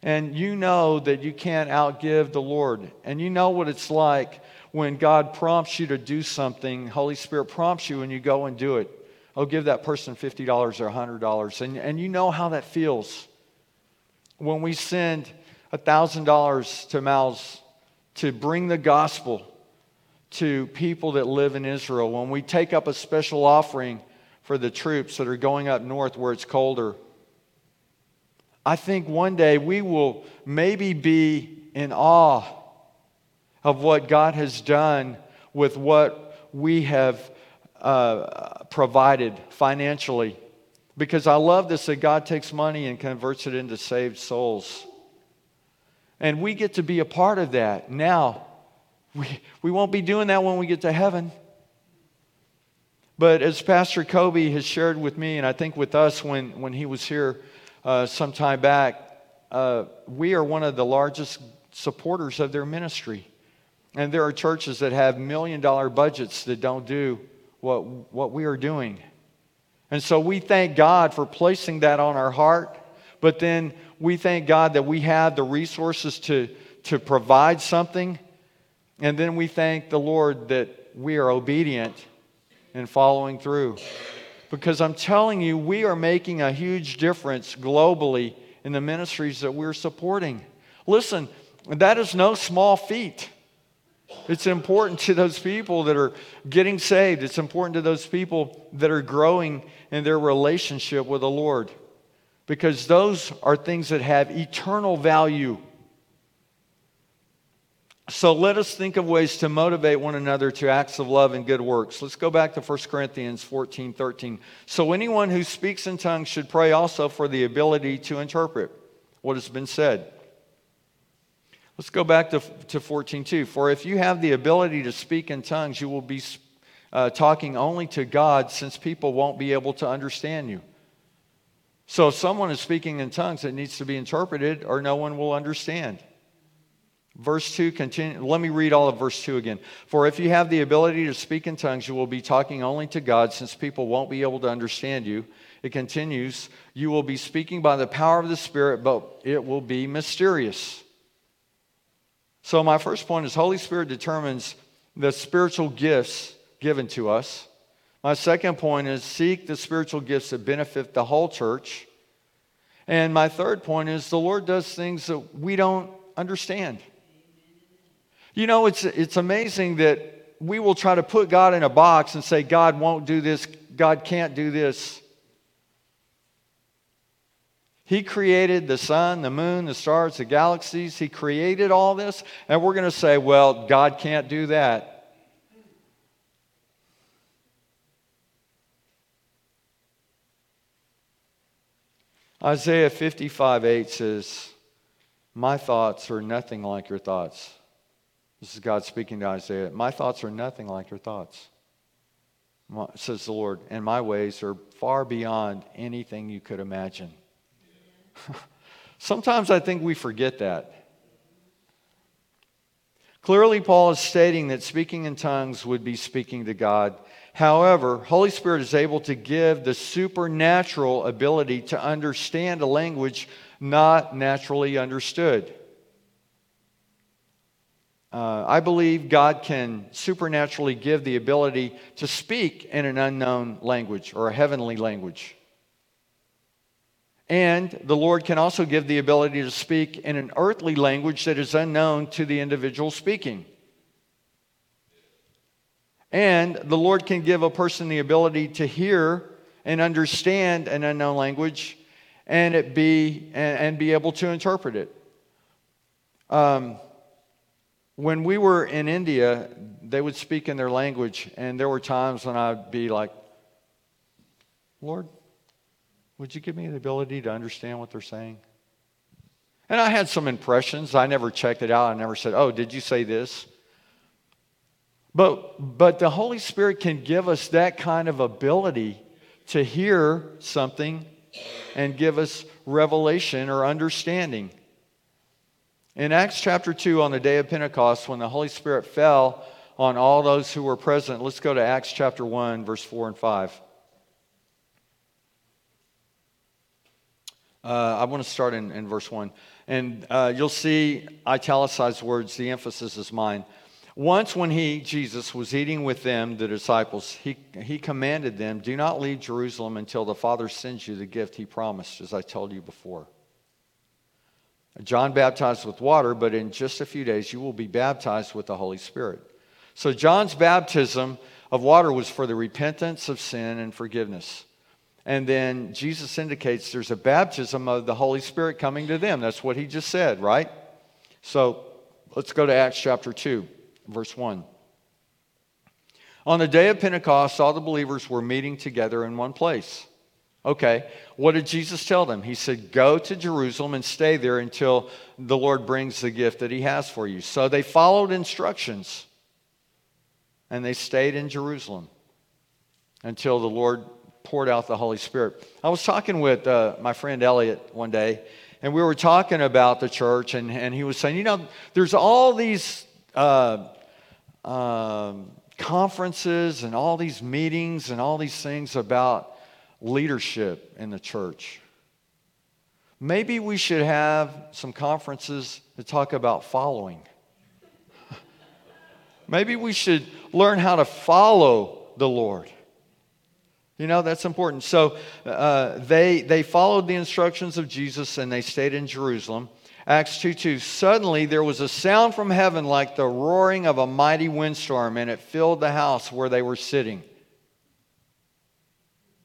And 0.03 0.35
you 0.35 0.55
know 0.55 0.99
that 0.99 1.21
you 1.21 1.33
can't 1.33 1.69
outgive 1.69 2.31
the 2.31 2.41
Lord. 2.41 2.89
And 3.03 3.19
you 3.21 3.29
know 3.29 3.49
what 3.49 3.67
it's 3.67 3.91
like 3.91 4.41
when 4.71 4.97
God 4.97 5.33
prompts 5.33 5.79
you 5.79 5.87
to 5.87 5.97
do 5.97 6.23
something, 6.23 6.87
Holy 6.87 7.15
Spirit 7.15 7.45
prompts 7.45 7.89
you, 7.89 8.01
and 8.01 8.11
you 8.11 8.19
go 8.19 8.45
and 8.45 8.57
do 8.57 8.77
it. 8.77 9.00
Oh, 9.35 9.45
give 9.45 9.65
that 9.65 9.83
person 9.83 10.15
$50 10.15 10.47
or 10.79 10.89
$100. 10.89 11.61
And, 11.61 11.77
and 11.77 11.99
you 11.99 12.09
know 12.09 12.31
how 12.31 12.49
that 12.49 12.65
feels. 12.65 13.27
When 14.37 14.61
we 14.61 14.73
send 14.73 15.29
$1,000 15.73 16.89
to 16.89 17.01
Maoz 17.01 17.59
to 18.15 18.31
bring 18.31 18.67
the 18.67 18.77
gospel 18.77 19.47
to 20.31 20.67
people 20.67 21.13
that 21.13 21.27
live 21.27 21.55
in 21.55 21.65
Israel, 21.65 22.11
when 22.11 22.29
we 22.29 22.41
take 22.41 22.73
up 22.73 22.87
a 22.87 22.93
special 22.93 23.45
offering 23.45 24.01
for 24.43 24.57
the 24.57 24.69
troops 24.69 25.17
that 25.17 25.27
are 25.27 25.37
going 25.37 25.67
up 25.67 25.81
north 25.81 26.17
where 26.17 26.33
it's 26.33 26.45
colder, 26.45 26.95
I 28.65 28.75
think 28.75 29.07
one 29.07 29.35
day 29.35 29.57
we 29.57 29.81
will 29.81 30.25
maybe 30.45 30.93
be 30.93 31.69
in 31.73 31.93
awe 31.93 32.43
of 33.63 33.81
what 33.81 34.07
God 34.07 34.33
has 34.33 34.61
done 34.61 35.17
with 35.53 35.77
what 35.77 36.49
we 36.53 36.83
have 36.83 37.31
uh, 37.79 38.60
provided 38.71 39.37
financially. 39.49 40.39
Because 40.97 41.27
I 41.27 41.35
love 41.35 41.69
this 41.69 41.85
that 41.85 41.97
God 41.97 42.25
takes 42.25 42.51
money 42.51 42.87
and 42.87 42.99
converts 42.99 43.45
it 43.45 43.53
into 43.53 43.77
saved 43.77 44.17
souls. 44.17 44.85
And 46.19 46.41
we 46.41 46.55
get 46.55 46.75
to 46.75 46.83
be 46.83 46.99
a 46.99 47.05
part 47.05 47.37
of 47.37 47.51
that. 47.51 47.91
Now, 47.91 48.47
we, 49.13 49.41
we 49.61 49.71
won't 49.71 49.91
be 49.91 50.01
doing 50.01 50.27
that 50.27 50.43
when 50.43 50.57
we 50.57 50.67
get 50.67 50.81
to 50.81 50.91
heaven. 50.91 51.31
But 53.17 53.41
as 53.41 53.61
Pastor 53.61 54.03
Kobe 54.03 54.49
has 54.51 54.65
shared 54.65 54.97
with 54.97 55.17
me, 55.17 55.37
and 55.37 55.45
I 55.45 55.53
think 55.53 55.77
with 55.77 55.93
us 55.93 56.23
when, 56.23 56.59
when 56.59 56.73
he 56.73 56.85
was 56.85 57.03
here 57.03 57.41
uh, 57.85 58.05
some 58.05 58.31
time 58.31 58.61
back, 58.61 59.01
uh, 59.51 59.85
we 60.07 60.33
are 60.33 60.43
one 60.43 60.63
of 60.63 60.75
the 60.75 60.85
largest 60.85 61.39
supporters 61.71 62.39
of 62.39 62.51
their 62.51 62.65
ministry. 62.65 63.27
And 63.95 64.11
there 64.11 64.23
are 64.23 64.31
churches 64.31 64.79
that 64.79 64.91
have 64.91 65.17
million 65.17 65.61
dollar 65.61 65.89
budgets 65.89 66.45
that 66.45 66.61
don't 66.61 66.85
do 66.85 67.19
what, 67.61 68.13
what 68.13 68.31
we 68.31 68.45
are 68.45 68.57
doing. 68.57 68.99
And 69.89 70.03
so 70.03 70.19
we 70.19 70.39
thank 70.39 70.75
God 70.75 71.13
for 71.13 71.25
placing 71.25 71.81
that 71.81 71.99
on 71.99 72.15
our 72.15 72.31
heart, 72.31 72.77
but 73.21 73.39
then 73.39 73.73
we 73.99 74.17
thank 74.17 74.47
God 74.47 74.73
that 74.73 74.83
we 74.83 75.01
have 75.01 75.35
the 75.35 75.43
resources 75.43 76.19
to, 76.21 76.49
to 76.83 76.99
provide 76.99 77.61
something. 77.61 78.19
And 78.99 79.17
then 79.17 79.35
we 79.35 79.47
thank 79.47 79.89
the 79.89 79.99
Lord 79.99 80.49
that 80.49 80.91
we 80.95 81.17
are 81.17 81.29
obedient 81.29 81.95
and 82.73 82.89
following 82.89 83.39
through. 83.39 83.77
Because 84.49 84.81
I'm 84.81 84.93
telling 84.93 85.41
you, 85.41 85.57
we 85.57 85.85
are 85.85 85.95
making 85.95 86.41
a 86.41 86.51
huge 86.51 86.97
difference 86.97 87.55
globally 87.55 88.35
in 88.63 88.73
the 88.73 88.81
ministries 88.81 89.41
that 89.41 89.51
we're 89.51 89.73
supporting. 89.73 90.43
Listen, 90.87 91.29
that 91.67 91.97
is 91.97 92.15
no 92.15 92.35
small 92.35 92.75
feat. 92.75 93.29
It's 94.27 94.47
important 94.47 94.99
to 95.01 95.13
those 95.13 95.39
people 95.39 95.83
that 95.85 95.97
are 95.97 96.13
getting 96.49 96.79
saved. 96.79 97.23
It's 97.23 97.37
important 97.37 97.75
to 97.75 97.81
those 97.81 98.05
people 98.05 98.69
that 98.73 98.91
are 98.91 99.01
growing 99.01 99.63
in 99.91 100.03
their 100.03 100.19
relationship 100.19 101.05
with 101.05 101.21
the 101.21 101.29
Lord 101.29 101.71
because 102.45 102.87
those 102.87 103.31
are 103.43 103.55
things 103.55 103.89
that 103.89 104.01
have 104.01 104.31
eternal 104.31 104.97
value. 104.97 105.57
So 108.09 108.33
let 108.33 108.57
us 108.57 108.75
think 108.75 108.97
of 108.97 109.05
ways 109.07 109.37
to 109.37 109.47
motivate 109.47 109.99
one 109.99 110.15
another 110.15 110.51
to 110.51 110.67
acts 110.67 110.99
of 110.99 111.07
love 111.07 111.33
and 111.33 111.45
good 111.45 111.61
works. 111.61 112.01
Let's 112.01 112.17
go 112.17 112.29
back 112.29 112.55
to 112.55 112.61
1 112.61 112.77
Corinthians 112.89 113.43
14 113.43 113.93
13. 113.93 114.39
So 114.65 114.91
anyone 114.91 115.29
who 115.29 115.43
speaks 115.43 115.87
in 115.87 115.97
tongues 115.97 116.27
should 116.27 116.49
pray 116.49 116.73
also 116.73 117.07
for 117.07 117.27
the 117.27 117.45
ability 117.45 117.99
to 117.99 118.19
interpret 118.19 118.71
what 119.21 119.37
has 119.37 119.47
been 119.47 119.67
said. 119.67 120.11
Let's 121.81 121.89
go 121.89 122.03
back 122.03 122.29
to, 122.29 122.41
to 122.67 122.79
14.2. 122.79 123.47
For 123.47 123.71
if 123.71 123.87
you 123.87 123.97
have 123.97 124.21
the 124.21 124.33
ability 124.33 124.83
to 124.83 124.91
speak 124.91 125.31
in 125.31 125.41
tongues, 125.41 125.81
you 125.81 125.89
will 125.89 126.03
be 126.03 126.21
uh, 126.93 127.09
talking 127.09 127.57
only 127.57 127.87
to 127.87 128.05
God 128.05 128.51
since 128.51 128.77
people 128.77 129.13
won't 129.13 129.39
be 129.39 129.53
able 129.53 129.73
to 129.73 129.89
understand 129.89 130.47
you. 130.47 130.61
So 131.87 132.09
if 132.09 132.13
someone 132.13 132.51
is 132.51 132.59
speaking 132.59 132.99
in 132.99 133.09
tongues, 133.09 133.45
it 133.45 133.53
needs 133.53 133.79
to 133.79 133.85
be 133.85 133.97
interpreted 133.97 134.63
or 134.63 134.83
no 134.83 134.95
one 134.95 135.17
will 135.17 135.33
understand. 135.33 135.97
Verse 137.15 137.55
2 137.55 137.71
continue. 137.71 138.23
Let 138.23 138.41
me 138.41 138.49
read 138.49 138.73
all 138.73 138.87
of 138.87 138.99
verse 138.99 139.19
2 139.23 139.37
again. 139.37 139.57
For 139.87 140.05
if 140.05 140.19
you 140.19 140.29
have 140.29 140.51
the 140.51 140.61
ability 140.61 141.07
to 141.07 141.15
speak 141.15 141.47
in 141.47 141.55
tongues, 141.55 141.87
you 141.87 141.95
will 141.95 142.05
be 142.05 142.21
talking 142.21 142.61
only 142.61 142.85
to 142.89 143.01
God 143.01 143.33
since 143.33 143.55
people 143.55 143.87
won't 143.87 144.11
be 144.11 144.21
able 144.21 144.39
to 144.41 144.49
understand 144.49 145.07
you. 145.07 145.25
It 145.63 145.71
continues, 145.71 146.49
you 146.75 146.91
will 146.91 147.01
be 147.01 147.17
speaking 147.17 147.63
by 147.63 147.75
the 147.75 147.87
power 147.87 148.19
of 148.19 148.29
the 148.29 148.37
Spirit, 148.37 148.83
but 148.83 149.23
it 149.23 149.43
will 149.43 149.61
be 149.61 149.87
mysterious. 149.87 150.80
So, 152.43 152.63
my 152.63 152.77
first 152.77 153.07
point 153.07 153.25
is 153.25 153.35
Holy 153.35 153.57
Spirit 153.57 153.87
determines 153.87 154.55
the 154.95 155.11
spiritual 155.11 155.69
gifts 155.69 156.35
given 156.59 156.87
to 156.89 157.09
us. 157.09 157.47
My 158.03 158.13
second 158.13 158.57
point 158.57 158.87
is 158.87 159.03
seek 159.03 159.45
the 159.45 159.55
spiritual 159.55 160.01
gifts 160.01 160.31
that 160.31 160.43
benefit 160.43 160.93
the 160.93 161.05
whole 161.05 161.29
church. 161.29 161.87
And 162.87 163.13
my 163.13 163.29
third 163.29 163.63
point 163.63 163.89
is 163.89 164.09
the 164.09 164.19
Lord 164.19 164.45
does 164.45 164.73
things 164.73 165.05
that 165.05 165.37
we 165.37 165.55
don't 165.55 165.91
understand. 166.17 166.79
You 168.33 168.47
know, 168.47 168.65
it's, 168.65 168.85
it's 168.85 169.17
amazing 169.17 169.77
that 169.77 170.35
we 170.39 170.59
will 170.59 170.75
try 170.75 170.95
to 170.95 171.03
put 171.03 171.29
God 171.29 171.53
in 171.53 171.63
a 171.63 171.69
box 171.69 172.15
and 172.15 172.23
say, 172.23 172.43
God 172.43 172.79
won't 172.79 173.05
do 173.05 173.21
this, 173.21 173.45
God 173.75 174.03
can't 174.03 174.33
do 174.33 174.51
this. 174.51 175.00
He 177.91 178.03
created 178.03 178.69
the 178.69 178.77
sun, 178.77 179.21
the 179.21 179.29
moon, 179.29 179.65
the 179.65 179.73
stars, 179.73 180.15
the 180.15 180.23
galaxies. 180.23 180.97
He 180.97 181.09
created 181.09 181.71
all 181.71 181.93
this. 181.93 182.23
And 182.47 182.63
we're 182.63 182.73
going 182.73 182.85
to 182.85 182.89
say, 182.89 183.17
well, 183.17 183.67
God 183.67 183.97
can't 183.99 184.29
do 184.29 184.45
that. 184.45 185.13
Isaiah 192.41 192.89
55 192.89 193.65
8 193.65 193.89
says, 193.89 194.49
My 195.35 195.57
thoughts 195.57 196.09
are 196.11 196.21
nothing 196.21 196.63
like 196.63 196.87
your 196.87 196.97
thoughts. 196.97 197.53
This 198.39 198.53
is 198.53 198.61
God 198.61 198.85
speaking 198.85 199.19
to 199.19 199.25
Isaiah. 199.25 199.69
My 199.69 199.91
thoughts 199.91 200.23
are 200.23 200.31
nothing 200.31 200.67
like 200.67 200.91
your 200.91 200.97
thoughts, 200.97 201.45
says 202.95 203.25
the 203.25 203.33
Lord, 203.33 203.59
and 203.69 203.83
my 203.83 203.99
ways 203.99 204.43
are 204.43 204.55
far 204.79 205.03
beyond 205.03 205.65
anything 205.75 206.29
you 206.29 206.39
could 206.39 206.61
imagine. 206.61 207.11
Sometimes 208.97 209.49
I 209.49 209.59
think 209.59 209.81
we 209.81 209.93
forget 209.93 210.39
that. 210.39 210.81
Clearly, 213.21 213.61
Paul 213.61 213.91
is 213.91 213.99
stating 213.99 214.47
that 214.47 214.63
speaking 214.63 215.05
in 215.05 215.15
tongues 215.15 215.65
would 215.65 215.83
be 215.83 215.95
speaking 215.95 216.45
to 216.45 216.55
God. 216.55 216.95
However, 217.33 217.97
Holy 217.97 218.31
Spirit 218.31 218.61
is 218.61 218.73
able 218.73 218.99
to 219.01 219.15
give 219.15 219.63
the 219.63 219.73
supernatural 219.73 221.05
ability 221.05 221.61
to 221.63 221.81
understand 221.81 222.61
a 222.61 222.65
language 222.65 223.29
not 223.59 224.17
naturally 224.17 224.77
understood. 224.77 225.53
Uh, 228.11 228.43
I 228.45 228.59
believe 228.59 229.07
God 229.07 229.43
can 229.43 229.85
supernaturally 229.91 230.75
give 230.75 231.03
the 231.03 231.15
ability 231.15 231.79
to 231.97 232.07
speak 232.07 232.65
in 232.65 232.85
an 232.85 232.97
unknown 232.97 233.59
language 233.61 234.13
or 234.13 234.27
a 234.27 234.33
heavenly 234.33 234.75
language. 234.75 235.37
And 237.31 237.71
the 237.85 237.95
Lord 237.95 238.25
can 238.25 238.37
also 238.37 238.65
give 238.65 238.87
the 238.87 238.97
ability 238.97 239.41
to 239.41 239.51
speak 239.51 239.99
in 239.99 240.17
an 240.17 240.33
earthly 240.35 240.75
language 240.75 241.23
that 241.23 241.37
is 241.37 241.55
unknown 241.55 242.07
to 242.07 242.25
the 242.25 242.41
individual 242.41 242.91
speaking. 242.91 243.45
And 246.11 246.57
the 246.57 246.77
Lord 246.77 247.05
can 247.05 247.21
give 247.21 247.41
a 247.41 247.49
person 247.49 247.87
the 247.87 247.99
ability 247.99 248.49
to 248.49 248.67
hear 248.67 249.29
and 249.63 249.79
understand 249.79 250.67
an 250.67 250.83
unknown 250.83 251.15
language 251.15 251.77
and 252.27 252.53
it 252.53 252.75
be 252.75 253.31
and, 253.33 253.59
and 253.59 253.79
be 253.79 253.93
able 253.93 254.11
to 254.11 254.27
interpret 254.27 254.75
it. 254.75 254.93
Um, 256.29 256.81
when 257.95 258.25
we 258.25 258.37
were 258.37 258.65
in 258.65 258.89
India, 258.89 259.47
they 259.81 260.01
would 260.01 260.17
speak 260.17 260.49
in 260.49 260.57
their 260.57 260.69
language, 260.69 261.31
and 261.37 261.57
there 261.57 261.69
were 261.69 261.79
times 261.79 262.25
when 262.25 262.35
I'd 262.35 262.71
be 262.71 262.89
like, 262.89 263.13
Lord, 264.81 265.07
Would 266.21 266.35
you 266.35 266.39
give 266.39 266.55
me 266.55 266.67
the 266.67 266.77
ability 266.77 267.23
to 267.23 267.31
understand 267.31 267.79
what 267.79 267.89
they're 267.89 267.99
saying? 267.99 268.37
And 269.67 269.81
I 269.81 269.89
had 269.89 270.07
some 270.07 270.27
impressions. 270.27 270.93
I 270.93 271.07
never 271.07 271.31
checked 271.31 271.63
it 271.63 271.71
out. 271.71 271.89
I 271.89 271.95
never 271.95 272.15
said, 272.15 272.35
Oh, 272.35 272.51
did 272.51 272.71
you 272.73 272.79
say 272.79 273.03
this? 273.03 273.47
But, 275.15 275.77
but 275.79 275.97
the 275.97 276.11
Holy 276.11 276.37
Spirit 276.37 276.79
can 276.79 277.03
give 277.03 277.27
us 277.27 277.47
that 277.47 277.79
kind 277.79 278.07
of 278.07 278.19
ability 278.19 279.01
to 279.47 279.63
hear 279.63 280.29
something 280.37 281.07
and 281.73 281.97
give 281.97 282.19
us 282.19 282.45
revelation 282.67 283.49
or 283.49 283.65
understanding. 283.65 284.51
In 285.95 286.11
Acts 286.11 286.39
chapter 286.39 286.71
2, 286.71 287.01
on 287.01 287.09
the 287.09 287.19
day 287.19 287.39
of 287.39 287.49
Pentecost, 287.49 288.07
when 288.07 288.19
the 288.19 288.29
Holy 288.29 288.47
Spirit 288.47 288.85
fell 288.85 289.43
on 289.79 289.97
all 289.97 290.21
those 290.21 290.53
who 290.53 290.61
were 290.61 290.77
present, 290.77 291.23
let's 291.23 291.39
go 291.39 291.55
to 291.55 291.61
Acts 291.61 291.91
chapter 291.91 292.23
1, 292.23 292.63
verse 292.63 292.83
4 292.83 293.07
and 293.07 293.17
5. 293.17 293.61
Uh, 297.63 297.97
I 297.99 298.05
want 298.05 298.23
to 298.23 298.29
start 298.29 298.53
in, 298.53 298.71
in 298.71 298.87
verse 298.87 299.11
1. 299.11 299.31
And 299.67 300.05
uh, 300.09 300.33
you'll 300.35 300.49
see 300.49 301.07
italicized 301.27 302.01
words, 302.01 302.35
the 302.35 302.49
emphasis 302.49 302.97
is 302.97 303.13
mine. 303.13 303.45
Once, 303.95 304.35
when 304.35 304.49
he, 304.49 304.79
Jesus, 304.79 305.35
was 305.35 305.53
eating 305.53 305.83
with 305.83 306.01
them, 306.01 306.37
the 306.37 306.47
disciples, 306.47 307.11
he, 307.11 307.37
he 307.61 307.77
commanded 307.77 308.37
them, 308.37 308.59
Do 308.59 308.75
not 308.75 309.01
leave 309.01 309.19
Jerusalem 309.19 309.77
until 309.77 310.05
the 310.05 310.15
Father 310.15 310.47
sends 310.47 310.87
you 310.87 310.95
the 310.95 311.05
gift 311.05 311.35
he 311.35 311.45
promised, 311.45 312.01
as 312.01 312.13
I 312.13 312.21
told 312.21 312.53
you 312.53 312.61
before. 312.61 313.07
John 314.83 315.13
baptized 315.13 315.65
with 315.65 315.81
water, 315.81 316.15
but 316.15 316.33
in 316.33 316.51
just 316.51 316.79
a 316.79 316.85
few 316.85 317.03
days 317.03 317.33
you 317.33 317.41
will 317.41 317.53
be 317.53 317.67
baptized 317.67 318.33
with 318.33 318.45
the 318.45 318.55
Holy 318.55 318.77
Spirit. 318.77 319.19
So, 319.73 319.93
John's 319.93 320.33
baptism 320.33 321.17
of 321.51 321.61
water 321.61 321.91
was 321.91 322.09
for 322.09 322.25
the 322.25 322.35
repentance 322.35 323.09
of 323.09 323.19
sin 323.19 323.59
and 323.59 323.73
forgiveness. 323.73 324.45
And 325.05 325.25
then 325.25 325.73
Jesus 325.73 326.17
indicates 326.17 326.71
there's 326.71 326.91
a 326.91 326.95
baptism 326.95 327.67
of 327.67 327.85
the 327.85 327.95
Holy 327.95 328.21
Spirit 328.21 328.59
coming 328.59 328.87
to 328.87 328.97
them. 328.97 329.19
That's 329.19 329.43
what 329.43 329.57
he 329.57 329.65
just 329.65 329.89
said, 329.89 330.21
right? 330.21 330.49
So, 331.21 331.65
let's 332.15 332.33
go 332.33 332.45
to 332.45 332.53
Acts 332.53 332.79
chapter 332.79 333.11
2 333.11 333.47
verse 333.87 334.15
1. 334.15 334.43
On 336.25 336.39
the 336.39 336.47
day 336.47 336.69
of 336.69 336.79
Pentecost, 336.79 337.39
all 337.39 337.53
the 337.53 337.61
believers 337.61 338.09
were 338.09 338.21
meeting 338.21 338.57
together 338.57 339.05
in 339.05 339.17
one 339.17 339.33
place. 339.33 339.85
Okay, 340.43 340.89
what 341.17 341.33
did 341.33 341.45
Jesus 341.45 341.85
tell 341.85 342.05
them? 342.05 342.23
He 342.23 342.33
said, 342.33 342.71
Go 342.71 342.97
to 342.97 343.15
Jerusalem 343.15 343.75
and 343.75 343.85
stay 343.85 344.17
there 344.17 344.39
until 344.39 344.89
the 345.19 345.37
Lord 345.37 345.67
brings 345.67 346.01
the 346.01 346.09
gift 346.09 346.39
that 346.39 346.51
He 346.51 346.61
has 346.61 346.89
for 346.89 347.07
you. 347.07 347.21
So 347.21 347.47
they 347.47 347.61
followed 347.61 348.11
instructions 348.11 349.05
and 350.49 350.65
they 350.65 350.73
stayed 350.73 351.15
in 351.15 351.29
Jerusalem 351.29 351.89
until 353.03 353.39
the 353.39 353.49
Lord 353.49 353.85
poured 354.23 354.49
out 354.49 354.67
the 354.67 354.77
Holy 354.77 354.97
Spirit. 354.97 355.47
I 355.63 355.69
was 355.69 355.83
talking 355.83 356.19
with 356.19 356.47
uh, 356.47 356.75
my 356.81 356.93
friend 356.93 357.21
Elliot 357.23 357.69
one 357.73 357.91
day, 357.91 358.21
and 358.61 358.73
we 358.73 358.81
were 358.81 358.95
talking 358.95 359.41
about 359.41 359.79
the 359.79 359.89
church, 359.89 360.33
and, 360.33 360.51
and 360.51 360.73
he 360.73 360.83
was 360.83 360.97
saying, 360.97 361.17
You 361.17 361.23
know, 361.23 361.47
there's 361.73 361.93
all 361.93 362.33
these 362.33 362.85
uh, 363.15 363.67
um, 364.45 365.31
conferences 365.57 366.63
and 366.63 366.75
all 366.75 366.97
these 366.97 367.21
meetings 367.21 367.91
and 367.91 368.01
all 368.01 368.17
these 368.17 368.41
things 368.41 368.75
about 368.75 369.37
leadership 369.81 370.75
in 370.77 370.89
the 370.89 370.99
church. 370.99 371.59
Maybe 372.99 373.39
we 373.39 373.57
should 373.57 373.81
have 373.81 374.29
some 374.51 374.73
conferences 374.73 375.61
to 375.75 375.83
talk 375.83 376.13
about 376.13 376.43
following. 376.43 377.01
Maybe 379.27 379.55
we 379.55 379.73
should 379.73 380.05
learn 380.33 380.59
how 380.59 380.75
to 380.75 380.85
follow 380.85 381.87
the 381.97 382.07
Lord. 382.07 382.51
You 383.81 383.87
know, 383.87 384.03
that's 384.03 384.25
important. 384.25 384.61
So 384.61 384.95
uh, 385.25 385.79
they, 385.79 386.21
they 386.21 386.43
followed 386.43 386.87
the 386.87 386.93
instructions 386.93 387.57
of 387.57 387.67
Jesus 387.67 388.19
and 388.19 388.31
they 388.31 388.41
stayed 388.41 388.75
in 388.75 388.85
Jerusalem. 388.85 389.49
Acts 389.87 390.21
2 390.21 390.35
2. 390.35 390.59
Suddenly 390.59 391.25
there 391.25 391.43
was 391.43 391.61
a 391.61 391.67
sound 391.67 392.13
from 392.13 392.29
heaven 392.29 392.65
like 392.65 392.95
the 392.95 393.07
roaring 393.07 393.65
of 393.65 393.79
a 393.79 393.87
mighty 393.87 394.27
windstorm, 394.29 394.97
and 394.97 395.09
it 395.09 395.19
filled 395.19 395.61
the 395.61 395.71
house 395.71 396.11
where 396.11 396.29
they 396.29 396.43
were 396.43 396.55
sitting. 396.55 397.01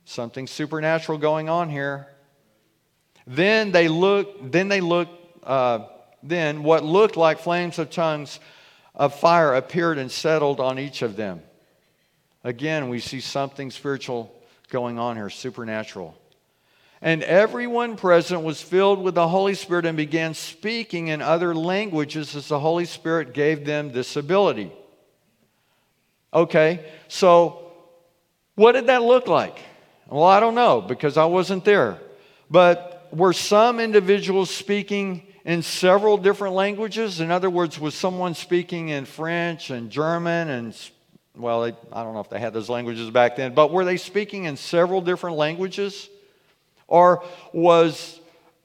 Something 0.07 0.47
supernatural 0.47 1.19
going 1.19 1.51
on 1.51 1.69
here. 1.69 2.09
Then 3.27 3.73
they 3.73 3.89
looked, 3.89 4.53
then 4.53 4.69
they 4.69 4.81
looked, 4.81 5.45
uh, 5.47 5.81
then 6.23 6.63
what 6.63 6.83
looked 6.83 7.19
like 7.19 7.41
flames 7.41 7.79
of 7.79 7.91
tongues 7.91 8.41
of 8.95 9.15
fire 9.15 9.55
appeared 9.55 9.99
and 9.99 10.11
settled 10.11 10.61
on 10.61 10.79
each 10.79 11.03
of 11.03 11.15
them. 11.15 11.43
Again, 12.43 12.89
we 12.89 13.01
see 13.01 13.21
something 13.21 13.71
spiritual 13.71 14.33
going 14.71 14.99
on 14.99 15.17
here, 15.17 15.31
supernatural. 15.31 16.17
And 17.03 17.23
everyone 17.23 17.97
present 17.97 18.43
was 18.43 18.63
filled 18.63 19.03
with 19.03 19.15
the 19.15 19.29
Holy 19.29 19.55
Spirit 19.55 19.87
and 19.87 19.97
began 19.97 20.35
speaking 20.35 21.09
in 21.09 21.21
other 21.21 21.55
languages 21.55 22.35
as 22.35 22.49
the 22.49 22.59
Holy 22.59 22.87
Spirit 22.87 23.35
gave 23.35 23.65
them 23.65 23.93
this 23.93 24.17
ability. 24.17 24.73
Okay, 26.33 26.85
so 27.09 27.73
what 28.55 28.73
did 28.73 28.87
that 28.87 29.03
look 29.03 29.29
like? 29.29 29.59
Well, 30.09 30.25
I 30.25 30.41
don't 30.41 30.55
know 30.55 30.81
because 30.81 31.17
I 31.17 31.27
wasn't 31.27 31.65
there. 31.65 31.99
But 32.51 33.09
were 33.13 33.33
some 33.33 33.81
individuals 33.81 34.51
speaking 34.51 35.27
in 35.45 35.63
several 35.63 36.17
different 36.17 36.55
languages? 36.55 37.21
In 37.21 37.31
other 37.31 37.51
words, 37.51 37.79
was 37.79 37.95
someone 37.95 38.35
speaking 38.35 38.89
in 38.89 39.05
French 39.05 39.71
and 39.71 39.91
German 39.91 40.49
and, 40.49 40.75
well, 41.37 41.63
they, 41.63 41.77
I 41.93 42.03
don't 42.03 42.15
know 42.15 42.21
if 42.21 42.31
they 42.31 42.41
had 42.41 42.53
those 42.53 42.69
languages 42.69 43.11
back 43.11 43.37
then, 43.37 43.55
but 43.55 43.71
were 43.71 43.85
they 43.85 43.97
speaking 43.97 44.45
in 44.45 44.57
several 44.57 45.01
different 45.01 45.37
languages? 45.37 46.09
Or 46.89 47.23
was 47.53 48.21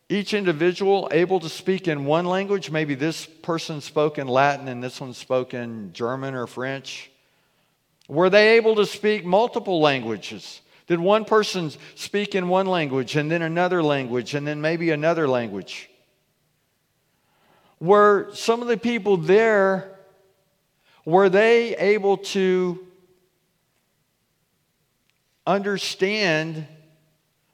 each 0.10 0.34
individual 0.34 1.10
able 1.12 1.40
to 1.40 1.50
speak 1.50 1.88
in 1.88 2.06
one 2.06 2.26
language? 2.26 2.72
Maybe 2.72 2.96
this 2.96 3.26
person 3.26 3.82
spoke 3.82 4.18
in 4.18 4.28
Latin 4.28 4.68
and 4.68 4.84
this 4.84 5.02
one 5.02 5.14
spoke 5.14 5.54
in 5.54 5.94
German 5.94 6.34
or 6.34 6.48
French. 6.48 7.12
Were 8.08 8.30
they 8.30 8.58
able 8.58 8.76
to 8.76 8.86
speak 8.86 9.26
multiple 9.26 9.80
languages? 9.80 10.62
Did 10.88 11.00
one 11.00 11.24
person 11.24 11.72
speak 11.96 12.36
in 12.36 12.50
one 12.50 12.68
language 12.68 13.16
and 13.16 13.32
then 13.32 13.42
another 13.42 13.82
language 13.82 14.34
and 14.34 14.46
then 14.46 14.60
maybe 14.60 14.92
another 14.92 15.28
language? 15.28 15.90
Were 17.80 18.30
some 18.34 18.62
of 18.62 18.68
the 18.68 18.78
people 18.78 19.18
there, 19.18 19.91
were 21.06 21.30
they 21.30 21.76
able 21.78 22.18
to 22.18 22.86
understand 25.46 26.68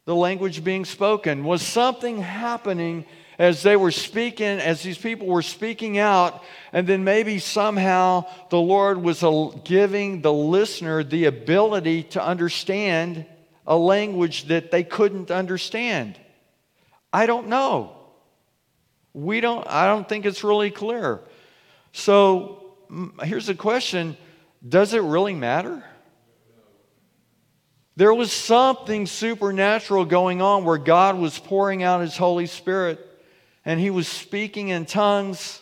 the 0.06 0.16
language 0.16 0.64
being 0.64 0.86
spoken? 0.86 1.44
Was 1.44 1.62
something 1.62 2.22
happening 2.22 3.06
as 3.40 3.62
they 3.62 3.76
were 3.76 3.92
speaking, 3.92 4.60
as 4.60 4.82
these 4.82 4.98
people 4.98 5.28
were 5.28 5.42
speaking 5.42 5.98
out, 5.98 6.44
and 6.74 6.88
then 6.88 7.04
maybe 7.04 7.40
somehow 7.40 8.26
the 8.50 8.60
Lord 8.60 9.02
was 9.02 9.24
giving 9.64 10.22
the 10.22 10.34
listener 10.34 11.04
the 11.04 11.26
ability 11.26 12.04
to 12.04 12.24
understand 12.24 13.26
a 13.68 13.78
language 13.78 14.46
that 14.46 14.72
they 14.72 14.84
couldn't 14.84 15.30
understand? 15.30 16.20
I 17.14 17.26
don't 17.26 17.48
know. 17.48 17.96
We 19.14 19.40
don't, 19.40 19.68
I 19.68 19.88
don't 19.88 20.08
think 20.08 20.26
it's 20.26 20.44
really 20.44 20.72
clear. 20.72 21.22
So 21.92 22.67
here's 23.24 23.50
a 23.50 23.56
question 23.56 24.18
Does 24.68 24.94
it 24.94 25.02
really 25.02 25.34
matter? 25.34 25.84
There 27.96 28.14
was 28.14 28.32
something 28.32 29.08
supernatural 29.08 30.06
going 30.06 30.40
on 30.40 30.66
where 30.66 30.78
God 30.78 31.18
was 31.18 31.40
pouring 31.40 31.82
out 31.82 32.02
His 32.02 32.16
Holy 32.16 32.46
Spirit 32.46 33.00
and 33.66 33.80
He 33.80 33.90
was 33.90 34.08
speaking 34.08 34.70
in 34.70 34.86
tongues. 34.86 35.62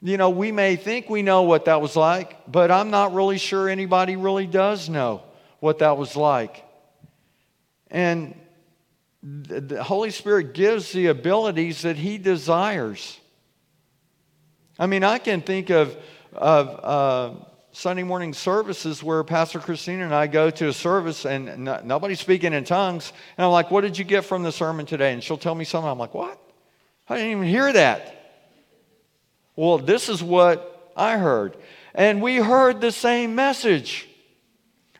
You 0.00 0.16
know, 0.16 0.30
we 0.30 0.52
may 0.52 0.76
think 0.76 1.10
we 1.10 1.22
know 1.22 1.42
what 1.42 1.64
that 1.64 1.80
was 1.80 1.96
like, 1.96 2.50
but 2.50 2.70
I'm 2.70 2.90
not 2.90 3.14
really 3.14 3.38
sure 3.38 3.68
anybody 3.68 4.14
really 4.14 4.46
does 4.46 4.88
know 4.88 5.22
what 5.58 5.80
that 5.80 5.96
was 5.96 6.14
like. 6.14 6.64
And 7.90 8.38
the 9.22 9.82
Holy 9.82 10.10
Spirit 10.10 10.54
gives 10.54 10.92
the 10.92 11.08
abilities 11.08 11.82
that 11.82 11.96
He 11.96 12.18
desires. 12.18 13.18
I 14.78 14.86
mean, 14.86 15.02
I 15.02 15.18
can 15.18 15.42
think 15.42 15.70
of, 15.70 15.96
of 16.36 16.80
uh, 16.82 17.44
Sunday 17.72 18.04
morning 18.04 18.32
services 18.32 19.02
where 19.02 19.22
Pastor 19.22 19.58
Christina 19.58 20.04
and 20.04 20.14
I 20.14 20.26
go 20.26 20.48
to 20.48 20.68
a 20.68 20.72
service 20.72 21.26
and 21.26 21.64
no, 21.64 21.80
nobody's 21.84 22.20
speaking 22.20 22.52
in 22.52 22.64
tongues. 22.64 23.12
And 23.36 23.44
I'm 23.44 23.52
like, 23.52 23.70
What 23.70 23.82
did 23.82 23.98
you 23.98 24.04
get 24.04 24.24
from 24.24 24.42
the 24.42 24.52
sermon 24.52 24.86
today? 24.86 25.12
And 25.12 25.22
she'll 25.22 25.36
tell 25.36 25.54
me 25.54 25.64
something. 25.64 25.90
I'm 25.90 25.98
like, 25.98 26.14
What? 26.14 26.40
I 27.08 27.16
didn't 27.16 27.32
even 27.32 27.44
hear 27.44 27.72
that. 27.72 28.12
Well, 29.56 29.78
this 29.78 30.08
is 30.08 30.22
what 30.22 30.92
I 30.96 31.18
heard. 31.18 31.56
And 31.94 32.22
we 32.22 32.36
heard 32.36 32.80
the 32.80 32.92
same 32.92 33.34
message. 33.34 34.08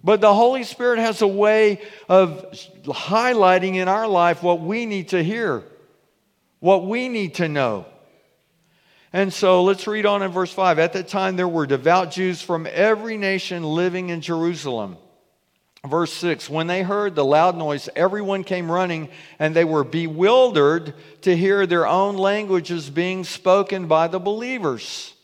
But 0.05 0.20
the 0.20 0.33
Holy 0.33 0.62
Spirit 0.62 0.99
has 0.99 1.20
a 1.22 1.27
way 1.27 1.81
of 2.09 2.53
highlighting 2.85 3.75
in 3.75 3.88
our 3.88 4.07
life 4.07 4.42
what 4.42 4.61
we 4.61 4.87
need 4.87 5.09
to 5.09 5.22
hear, 5.22 5.62
what 6.61 6.87
we 6.87 7.09
need 7.09 7.35
to 7.35 7.49
know. 7.49 7.87
And 9.12 9.33
so 9.33 9.62
let's 9.62 9.87
read 9.87 10.07
on 10.07 10.23
in 10.23 10.31
verse 10.31 10.53
5. 10.53 10.79
At 10.79 10.92
that 10.95 11.09
time, 11.09 11.37
there 11.37 11.49
were 11.49 11.66
devout 11.66 12.11
Jews 12.11 12.42
from 12.42 12.66
every 12.71 13.16
nation 13.16 13.62
living 13.62 14.09
in 14.09 14.21
Jerusalem. 14.21 14.97
Verse 15.87 16.12
6 16.14 16.51
When 16.51 16.66
they 16.66 16.83
heard 16.83 17.14
the 17.14 17.25
loud 17.25 17.57
noise, 17.57 17.88
everyone 17.95 18.45
came 18.45 18.71
running, 18.71 19.09
and 19.38 19.55
they 19.55 19.64
were 19.64 19.85
bewildered 19.85 20.95
to 21.23 21.37
hear 21.37 21.66
their 21.66 21.87
own 21.87 22.16
languages 22.16 22.90
being 22.90 23.25
spoken 23.25 23.87
by 23.87 24.09
the 24.09 24.19
believers. 24.19 25.14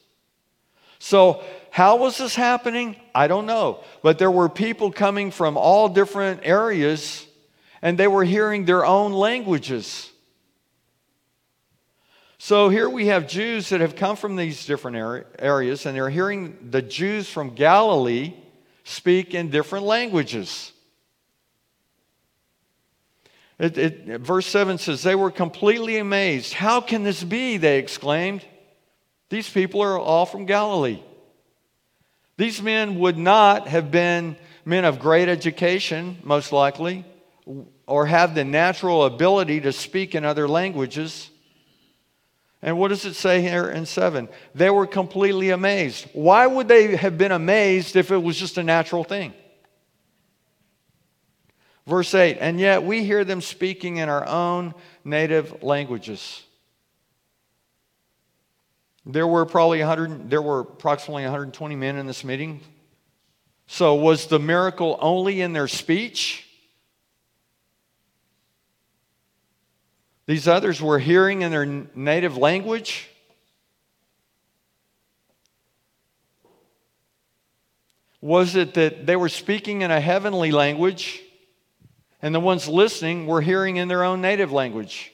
So, 0.99 1.43
how 1.71 1.97
was 1.97 2.19
this 2.19 2.37
happening? 2.37 2.97
I 3.15 3.27
don't 3.27 3.47
know. 3.47 3.83
But 4.03 4.19
there 4.19 4.31
were 4.31 4.49
people 4.49 4.93
coming 4.93 5.31
from 5.31 5.57
all 5.57 5.89
different 5.89 6.43
areas, 6.45 7.27
and 7.81 7.99
they 7.99 8.07
were 8.07 8.25
hearing 8.25 8.65
their 8.65 8.85
own 8.85 9.13
languages. 9.13 10.12
So 12.45 12.71
here 12.71 12.91
we 12.91 13.07
have 13.07 13.29
Jews 13.29 13.69
that 13.69 13.81
have 13.81 13.95
come 13.95 14.17
from 14.17 14.35
these 14.35 14.67
different 14.67 15.25
areas, 15.39 15.87
and 15.87 15.97
they're 15.97 16.11
hearing 16.11 16.71
the 16.73 16.83
Jews 16.83 17.31
from 17.31 17.55
Galilee 17.55 18.35
speak 18.83 19.33
in 19.33 19.49
different 19.49 19.85
languages. 19.85 20.73
It, 23.61 23.79
it, 23.79 24.21
verse 24.23 24.49
7 24.49 24.79
says, 24.79 25.05
They 25.05 25.15
were 25.15 25.31
completely 25.31 25.99
amazed. 25.99 26.53
How 26.53 26.81
can 26.81 27.05
this 27.05 27.23
be? 27.23 27.59
They 27.59 27.79
exclaimed. 27.79 28.45
These 29.29 29.49
people 29.49 29.81
are 29.81 29.97
all 29.97 30.27
from 30.27 30.45
Galilee. 30.45 31.01
These 32.39 32.61
men 32.61 32.99
would 32.99 33.19
not 33.19 33.69
have 33.69 33.93
been 33.93 34.37
men 34.65 34.85
of 34.85 34.99
great 34.99 35.29
education, 35.29 36.19
most 36.25 36.51
likely, 36.51 37.05
or 37.87 38.07
have 38.07 38.35
the 38.35 38.43
natural 38.43 39.05
ability 39.05 39.61
to 39.61 39.71
speak 39.73 40.17
in 40.17 40.25
other 40.25 40.49
languages. 40.49 41.31
And 42.63 42.79
what 42.79 42.89
does 42.89 43.05
it 43.05 43.15
say 43.15 43.43
here 43.43 43.69
in 43.69 43.87
7? 43.87 44.29
They 44.55 44.71
were 44.71 44.87
completely 44.87 45.51
amazed. 45.51 46.07
Why 46.13 46.47
would 46.47 46.69
they 46.69 46.95
have 46.97 47.19
been 47.19 47.33
amazed 47.33 47.97
if 47.97 48.13
it 48.13 48.23
was 48.23 48.37
just 48.37 48.57
a 48.57 48.63
natural 48.63 49.03
thing? 49.03 49.35
Verse 51.87 52.15
8, 52.15 52.39
and 52.41 52.61
yet 52.61 52.85
we 52.85 53.03
hear 53.03 53.25
them 53.25 53.41
speaking 53.41 53.97
in 53.97 54.09
our 54.09 54.25
own 54.25 54.73
native 55.05 55.65
languages. 55.65 56.43
There 59.05 59.27
were 59.27 59.45
probably 59.45 59.81
100, 59.81 60.31
there 60.31 60.41
were 60.41 60.61
approximately 60.61 61.25
120 61.25 61.75
men 61.75 61.97
in 61.97 62.07
this 62.07 62.23
meeting. 62.23 62.61
So 63.67 63.97
was 63.97 64.27
the 64.27 64.39
miracle 64.39 64.97
only 65.01 65.41
in 65.41 65.53
their 65.53 65.67
speech? 65.67 66.42
These 70.27 70.47
others 70.47 70.81
were 70.81 70.99
hearing 70.99 71.43
in 71.43 71.51
their 71.51 71.67
native 71.67 72.37
language. 72.37 73.09
Was 78.21 78.55
it 78.55 78.75
that 78.75 79.05
they 79.05 79.17
were 79.17 79.29
speaking 79.29 79.83
in 79.83 79.91
a 79.91 80.01
heavenly 80.01 80.53
language 80.53 81.21
and 82.23 82.33
the 82.33 82.41
ones 82.41 82.69
listening 82.69 83.27
were 83.27 83.41
hearing 83.41 83.77
in 83.77 83.89
their 83.89 84.05
own 84.05 84.21
native 84.21 84.53
language? 84.53 85.13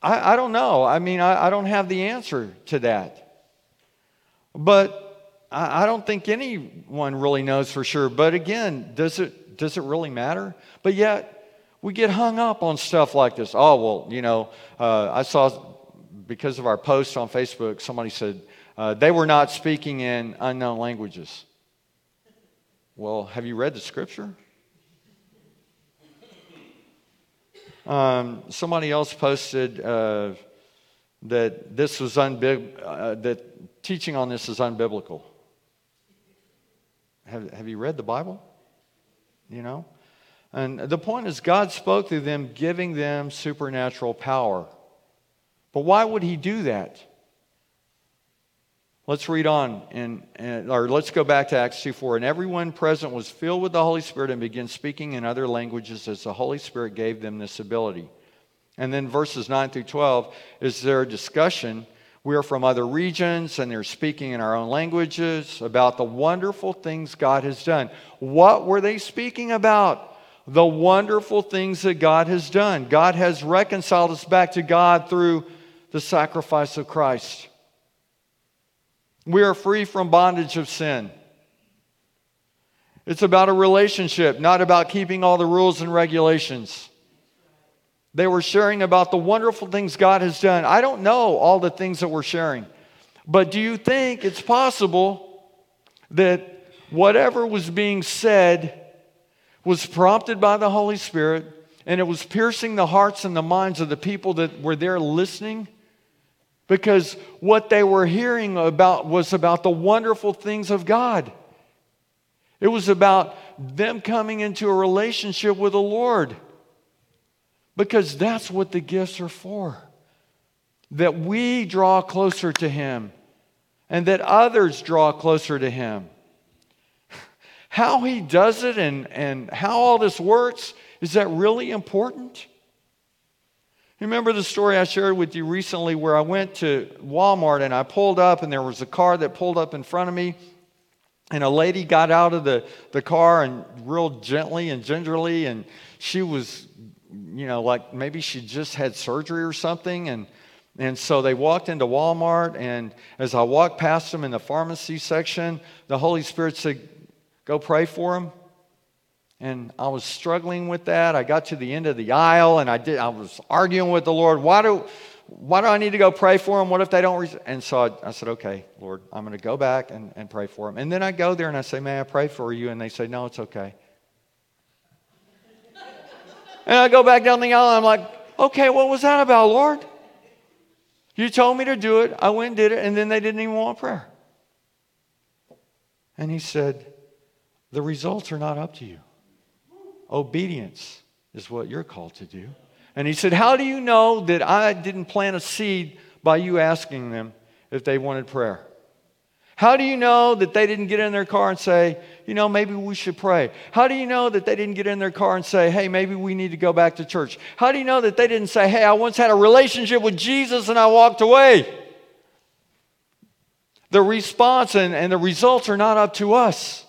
I, 0.00 0.34
I 0.34 0.36
don't 0.36 0.52
know. 0.52 0.84
I 0.84 1.00
mean, 1.00 1.18
I, 1.18 1.46
I, 1.46 1.50
don't 1.50 1.66
have 1.66 1.88
the 1.88 2.04
answer 2.04 2.54
to 2.66 2.78
that. 2.80 3.46
But 4.54 5.44
I, 5.50 5.82
I 5.82 5.86
don't 5.86 6.06
think 6.06 6.28
anyone 6.28 7.16
really 7.16 7.42
knows 7.42 7.72
for 7.72 7.82
sure. 7.82 8.08
But 8.08 8.34
again, 8.34 8.92
does 8.94 9.18
it, 9.18 9.56
does 9.56 9.76
it 9.76 9.82
really 9.82 10.10
matter? 10.10 10.54
But 10.84 10.94
yet, 10.94 11.37
we 11.80 11.92
get 11.92 12.10
hung 12.10 12.38
up 12.38 12.62
on 12.62 12.76
stuff 12.76 13.14
like 13.14 13.36
this. 13.36 13.52
Oh, 13.54 13.76
well, 13.76 14.12
you 14.12 14.22
know, 14.22 14.50
uh, 14.78 15.10
I 15.12 15.22
saw 15.22 15.76
because 16.26 16.58
of 16.58 16.66
our 16.66 16.76
post 16.76 17.16
on 17.16 17.28
Facebook, 17.28 17.80
somebody 17.80 18.10
said 18.10 18.42
uh, 18.76 18.94
they 18.94 19.10
were 19.10 19.26
not 19.26 19.50
speaking 19.50 20.00
in 20.00 20.36
unknown 20.40 20.78
languages. 20.78 21.44
Well, 22.96 23.24
have 23.26 23.46
you 23.46 23.54
read 23.56 23.74
the 23.74 23.80
scripture? 23.80 24.34
Um, 27.86 28.42
somebody 28.50 28.90
else 28.90 29.14
posted 29.14 29.80
uh, 29.80 30.34
that 31.22 31.74
this 31.76 32.00
was 32.00 32.16
unbib- 32.16 32.82
uh, 32.84 33.14
that 33.16 33.82
teaching 33.82 34.14
on 34.14 34.28
this 34.28 34.48
is 34.48 34.58
unbiblical. 34.58 35.22
Have, 37.24 37.50
have 37.52 37.68
you 37.68 37.78
read 37.78 37.96
the 37.96 38.02
Bible? 38.02 38.42
You 39.48 39.62
know? 39.62 39.86
And 40.52 40.80
the 40.80 40.98
point 40.98 41.26
is, 41.26 41.40
God 41.40 41.72
spoke 41.72 42.08
through 42.08 42.20
them, 42.20 42.50
giving 42.54 42.94
them 42.94 43.30
supernatural 43.30 44.14
power. 44.14 44.66
But 45.72 45.80
why 45.80 46.04
would 46.04 46.22
He 46.22 46.36
do 46.36 46.64
that? 46.64 47.02
Let's 49.06 49.28
read 49.28 49.46
on, 49.46 49.82
and, 49.90 50.70
or 50.70 50.86
let's 50.86 51.10
go 51.10 51.24
back 51.24 51.48
to 51.48 51.56
Acts 51.56 51.82
2 51.82 51.94
4. 51.94 52.16
And 52.16 52.24
everyone 52.26 52.72
present 52.72 53.12
was 53.12 53.30
filled 53.30 53.62
with 53.62 53.72
the 53.72 53.82
Holy 53.82 54.02
Spirit 54.02 54.30
and 54.30 54.38
began 54.38 54.68
speaking 54.68 55.14
in 55.14 55.24
other 55.24 55.48
languages 55.48 56.08
as 56.08 56.24
the 56.24 56.32
Holy 56.34 56.58
Spirit 56.58 56.94
gave 56.94 57.22
them 57.22 57.38
this 57.38 57.58
ability. 57.58 58.08
And 58.76 58.92
then 58.92 59.08
verses 59.08 59.48
9 59.48 59.70
through 59.70 59.84
12 59.84 60.34
is 60.60 60.82
their 60.82 61.06
discussion. 61.06 61.86
We 62.22 62.36
are 62.36 62.42
from 62.42 62.64
other 62.64 62.86
regions, 62.86 63.58
and 63.58 63.70
they're 63.70 63.82
speaking 63.82 64.32
in 64.32 64.42
our 64.42 64.54
own 64.54 64.68
languages 64.68 65.62
about 65.62 65.96
the 65.96 66.04
wonderful 66.04 66.74
things 66.74 67.14
God 67.14 67.44
has 67.44 67.64
done. 67.64 67.88
What 68.18 68.66
were 68.66 68.82
they 68.82 68.98
speaking 68.98 69.52
about? 69.52 70.17
The 70.48 70.64
wonderful 70.64 71.42
things 71.42 71.82
that 71.82 71.94
God 71.94 72.26
has 72.26 72.48
done. 72.48 72.88
God 72.88 73.14
has 73.14 73.42
reconciled 73.42 74.10
us 74.10 74.24
back 74.24 74.52
to 74.52 74.62
God 74.62 75.10
through 75.10 75.44
the 75.90 76.00
sacrifice 76.00 76.78
of 76.78 76.88
Christ. 76.88 77.48
We 79.26 79.42
are 79.42 79.52
free 79.52 79.84
from 79.84 80.08
bondage 80.08 80.56
of 80.56 80.70
sin. 80.70 81.10
It's 83.04 83.20
about 83.20 83.50
a 83.50 83.52
relationship, 83.52 84.40
not 84.40 84.62
about 84.62 84.88
keeping 84.88 85.22
all 85.22 85.36
the 85.36 85.46
rules 85.46 85.82
and 85.82 85.92
regulations. 85.92 86.88
They 88.14 88.26
were 88.26 88.42
sharing 88.42 88.80
about 88.80 89.10
the 89.10 89.18
wonderful 89.18 89.68
things 89.68 89.96
God 89.96 90.22
has 90.22 90.40
done. 90.40 90.64
I 90.64 90.80
don't 90.80 91.02
know 91.02 91.36
all 91.36 91.60
the 91.60 91.70
things 91.70 92.00
that 92.00 92.08
we're 92.08 92.22
sharing, 92.22 92.64
but 93.26 93.50
do 93.50 93.60
you 93.60 93.76
think 93.76 94.24
it's 94.24 94.40
possible 94.40 95.44
that 96.12 96.70
whatever 96.88 97.46
was 97.46 97.68
being 97.68 98.02
said 98.02 98.87
was 99.68 99.84
prompted 99.84 100.40
by 100.40 100.56
the 100.56 100.70
Holy 100.70 100.96
Spirit, 100.96 101.44
and 101.84 102.00
it 102.00 102.04
was 102.04 102.24
piercing 102.24 102.74
the 102.74 102.86
hearts 102.86 103.26
and 103.26 103.36
the 103.36 103.42
minds 103.42 103.82
of 103.82 103.90
the 103.90 103.98
people 103.98 104.32
that 104.32 104.62
were 104.62 104.74
there 104.74 104.98
listening 104.98 105.68
because 106.68 107.18
what 107.40 107.68
they 107.68 107.82
were 107.82 108.06
hearing 108.06 108.56
about 108.56 109.04
was 109.04 109.34
about 109.34 109.62
the 109.62 109.68
wonderful 109.68 110.32
things 110.32 110.70
of 110.70 110.86
God. 110.86 111.30
It 112.60 112.68
was 112.68 112.88
about 112.88 113.36
them 113.58 114.00
coming 114.00 114.40
into 114.40 114.70
a 114.70 114.74
relationship 114.74 115.58
with 115.58 115.72
the 115.72 115.78
Lord 115.78 116.34
because 117.76 118.16
that's 118.16 118.50
what 118.50 118.72
the 118.72 118.80
gifts 118.80 119.20
are 119.20 119.28
for. 119.28 119.76
That 120.92 121.18
we 121.18 121.66
draw 121.66 122.00
closer 122.00 122.54
to 122.54 122.70
Him 122.70 123.12
and 123.90 124.06
that 124.06 124.22
others 124.22 124.80
draw 124.80 125.12
closer 125.12 125.58
to 125.58 125.68
Him. 125.68 126.08
How 127.68 128.00
he 128.00 128.20
does 128.20 128.64
it 128.64 128.78
and, 128.78 129.06
and 129.12 129.50
how 129.50 129.78
all 129.78 129.98
this 129.98 130.18
works, 130.18 130.74
is 131.00 131.12
that 131.12 131.28
really 131.28 131.70
important? 131.70 132.46
Remember 134.00 134.32
the 134.32 134.44
story 134.44 134.76
I 134.76 134.84
shared 134.84 135.16
with 135.16 135.34
you 135.34 135.44
recently 135.44 135.96
where 135.96 136.16
I 136.16 136.20
went 136.20 136.54
to 136.56 136.88
Walmart 137.02 137.62
and 137.62 137.74
I 137.74 137.82
pulled 137.82 138.20
up 138.20 138.42
and 138.42 138.52
there 138.52 138.62
was 138.62 138.80
a 138.80 138.86
car 138.86 139.16
that 139.16 139.34
pulled 139.34 139.58
up 139.58 139.74
in 139.74 139.82
front 139.82 140.08
of 140.08 140.14
me 140.14 140.36
and 141.30 141.42
a 141.44 141.48
lady 141.48 141.84
got 141.84 142.10
out 142.10 142.32
of 142.32 142.44
the, 142.44 142.64
the 142.92 143.02
car 143.02 143.42
and 143.42 143.64
real 143.84 144.10
gently 144.20 144.70
and 144.70 144.84
gingerly 144.84 145.46
and 145.46 145.64
she 145.98 146.22
was 146.22 146.68
you 147.34 147.46
know 147.46 147.60
like 147.62 147.92
maybe 147.92 148.20
she 148.20 148.40
just 148.40 148.74
had 148.76 148.94
surgery 148.94 149.42
or 149.42 149.52
something 149.52 150.08
and 150.08 150.26
and 150.78 150.96
so 150.96 151.20
they 151.20 151.34
walked 151.34 151.68
into 151.68 151.84
Walmart 151.84 152.56
and 152.56 152.94
as 153.18 153.34
I 153.34 153.42
walked 153.42 153.78
past 153.78 154.12
them 154.12 154.22
in 154.22 154.30
the 154.30 154.38
pharmacy 154.38 154.98
section 154.98 155.60
the 155.88 155.98
Holy 155.98 156.22
Spirit 156.22 156.56
said 156.56 156.88
go 157.48 157.58
pray 157.58 157.86
for 157.86 158.12
them. 158.12 158.30
And 159.40 159.72
I 159.78 159.88
was 159.88 160.04
struggling 160.04 160.68
with 160.68 160.84
that. 160.84 161.16
I 161.16 161.22
got 161.22 161.46
to 161.46 161.56
the 161.56 161.72
end 161.72 161.86
of 161.86 161.96
the 161.96 162.12
aisle 162.12 162.58
and 162.58 162.68
I 162.68 162.76
did 162.76 162.98
I 162.98 163.08
was 163.08 163.40
arguing 163.48 163.90
with 163.90 164.04
the 164.04 164.12
Lord. 164.12 164.40
Why 164.40 164.62
do 164.62 164.84
why 165.26 165.60
do 165.60 165.66
I 165.66 165.78
need 165.78 165.92
to 165.92 165.98
go 165.98 166.10
pray 166.10 166.38
for 166.38 166.58
them? 166.58 166.70
What 166.70 166.80
if 166.80 166.90
they 166.90 167.00
don't? 167.00 167.20
Re-? 167.20 167.40
And 167.46 167.62
so 167.62 167.84
I, 167.84 168.08
I, 168.08 168.10
said, 168.12 168.28
okay, 168.30 168.64
Lord, 168.80 169.02
I'm 169.12 169.26
going 169.26 169.36
to 169.36 169.42
go 169.42 169.58
back 169.58 169.90
and, 169.90 170.10
and 170.16 170.30
pray 170.30 170.46
for 170.46 170.68
them. 170.68 170.78
And 170.78 170.90
then 170.90 171.02
I 171.02 171.12
go 171.12 171.34
there 171.34 171.48
and 171.48 171.56
I 171.56 171.60
say, 171.60 171.80
may 171.80 172.00
I 172.00 172.04
pray 172.04 172.28
for 172.28 172.50
you? 172.50 172.70
And 172.70 172.80
they 172.80 172.88
say, 172.88 173.08
no, 173.08 173.26
it's 173.26 173.38
okay. 173.38 173.74
and 176.64 176.76
I 176.76 176.88
go 176.88 177.02
back 177.02 177.24
down 177.24 177.40
the 177.40 177.52
aisle 177.52 177.68
and 177.68 177.76
I'm 177.76 177.84
like, 177.84 178.10
okay, 178.38 178.70
what 178.70 178.88
was 178.88 179.02
that 179.02 179.20
about, 179.20 179.48
Lord? 179.48 179.84
You 181.14 181.28
told 181.28 181.58
me 181.58 181.66
to 181.66 181.76
do 181.76 182.00
it. 182.00 182.16
I 182.18 182.30
went 182.30 182.48
and 182.48 182.56
did 182.56 182.72
it. 182.72 182.78
And 182.78 182.96
then 182.96 183.10
they 183.10 183.20
didn't 183.20 183.42
even 183.42 183.54
want 183.54 183.78
prayer. 183.78 184.06
And 186.16 186.30
he 186.30 186.38
said, 186.38 186.86
the 187.72 187.82
results 187.82 188.32
are 188.32 188.38
not 188.38 188.58
up 188.58 188.74
to 188.76 188.84
you. 188.84 188.98
Obedience 190.10 191.02
is 191.34 191.50
what 191.50 191.68
you're 191.68 191.84
called 191.84 192.14
to 192.14 192.24
do. 192.24 192.48
And 192.96 193.06
he 193.06 193.12
said, 193.12 193.32
How 193.32 193.56
do 193.56 193.64
you 193.64 193.80
know 193.80 194.20
that 194.26 194.42
I 194.42 194.72
didn't 194.72 195.06
plant 195.06 195.36
a 195.36 195.40
seed 195.40 195.98
by 196.22 196.38
you 196.38 196.58
asking 196.58 197.10
them 197.10 197.32
if 197.70 197.84
they 197.84 197.98
wanted 197.98 198.26
prayer? 198.26 198.64
How 199.58 199.76
do 199.76 199.82
you 199.82 199.96
know 199.96 200.36
that 200.36 200.54
they 200.54 200.68
didn't 200.68 200.86
get 200.86 201.00
in 201.00 201.10
their 201.10 201.24
car 201.24 201.50
and 201.50 201.58
say, 201.58 201.98
you 202.26 202.34
know, 202.34 202.48
maybe 202.48 202.74
we 202.74 202.94
should 202.94 203.16
pray? 203.16 203.50
How 203.72 203.88
do 203.88 203.94
you 203.96 204.06
know 204.06 204.30
that 204.30 204.46
they 204.46 204.54
didn't 204.54 204.76
get 204.76 204.86
in 204.86 205.00
their 205.00 205.10
car 205.10 205.34
and 205.34 205.44
say, 205.44 205.68
hey, 205.68 205.88
maybe 205.88 206.14
we 206.14 206.36
need 206.36 206.52
to 206.52 206.56
go 206.56 206.72
back 206.72 206.96
to 206.96 207.04
church? 207.04 207.40
How 207.56 207.72
do 207.72 207.78
you 207.78 207.84
know 207.84 208.00
that 208.00 208.16
they 208.16 208.28
didn't 208.28 208.50
say, 208.50 208.68
hey, 208.68 208.84
I 208.84 208.92
once 208.92 209.16
had 209.16 209.30
a 209.30 209.34
relationship 209.34 210.00
with 210.00 210.16
Jesus 210.16 210.68
and 210.68 210.78
I 210.78 210.86
walked 210.86 211.22
away? 211.22 211.66
The 213.90 214.00
response 214.00 214.76
and, 214.76 214.94
and 214.94 215.10
the 215.10 215.18
results 215.18 215.68
are 215.68 215.76
not 215.76 215.96
up 215.96 216.14
to 216.14 216.34
us. 216.34 216.84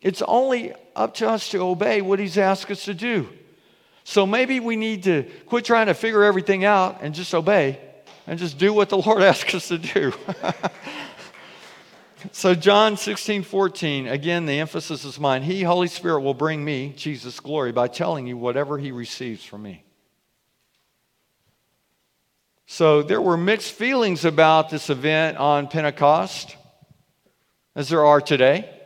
It's 0.00 0.22
only 0.22 0.74
up 0.94 1.14
to 1.14 1.28
us 1.28 1.48
to 1.50 1.58
obey 1.60 2.00
what 2.00 2.18
He's 2.18 2.38
asked 2.38 2.70
us 2.70 2.84
to 2.84 2.94
do. 2.94 3.28
So 4.04 4.26
maybe 4.26 4.60
we 4.60 4.76
need 4.76 5.02
to 5.02 5.24
quit 5.46 5.64
trying 5.64 5.86
to 5.86 5.94
figure 5.94 6.22
everything 6.22 6.64
out 6.64 7.00
and 7.02 7.14
just 7.14 7.34
obey 7.34 7.78
and 8.26 8.38
just 8.38 8.58
do 8.58 8.72
what 8.72 8.88
the 8.88 8.96
Lord 9.06 9.22
asks 9.22 9.54
us 9.54 9.68
to 9.68 9.78
do. 9.78 10.12
so, 12.32 12.54
John 12.54 12.96
16, 12.96 13.42
14, 13.42 14.08
again, 14.08 14.46
the 14.46 14.60
emphasis 14.60 15.04
is 15.04 15.18
mine. 15.18 15.42
He, 15.42 15.62
Holy 15.62 15.88
Spirit, 15.88 16.20
will 16.20 16.34
bring 16.34 16.64
me, 16.64 16.94
Jesus, 16.96 17.40
glory 17.40 17.72
by 17.72 17.88
telling 17.88 18.26
you 18.26 18.36
whatever 18.36 18.78
He 18.78 18.92
receives 18.92 19.44
from 19.44 19.62
me. 19.62 19.84
So, 22.66 23.02
there 23.02 23.20
were 23.20 23.36
mixed 23.36 23.72
feelings 23.72 24.24
about 24.24 24.70
this 24.70 24.90
event 24.90 25.38
on 25.38 25.68
Pentecost, 25.68 26.56
as 27.74 27.88
there 27.88 28.04
are 28.04 28.20
today. 28.20 28.77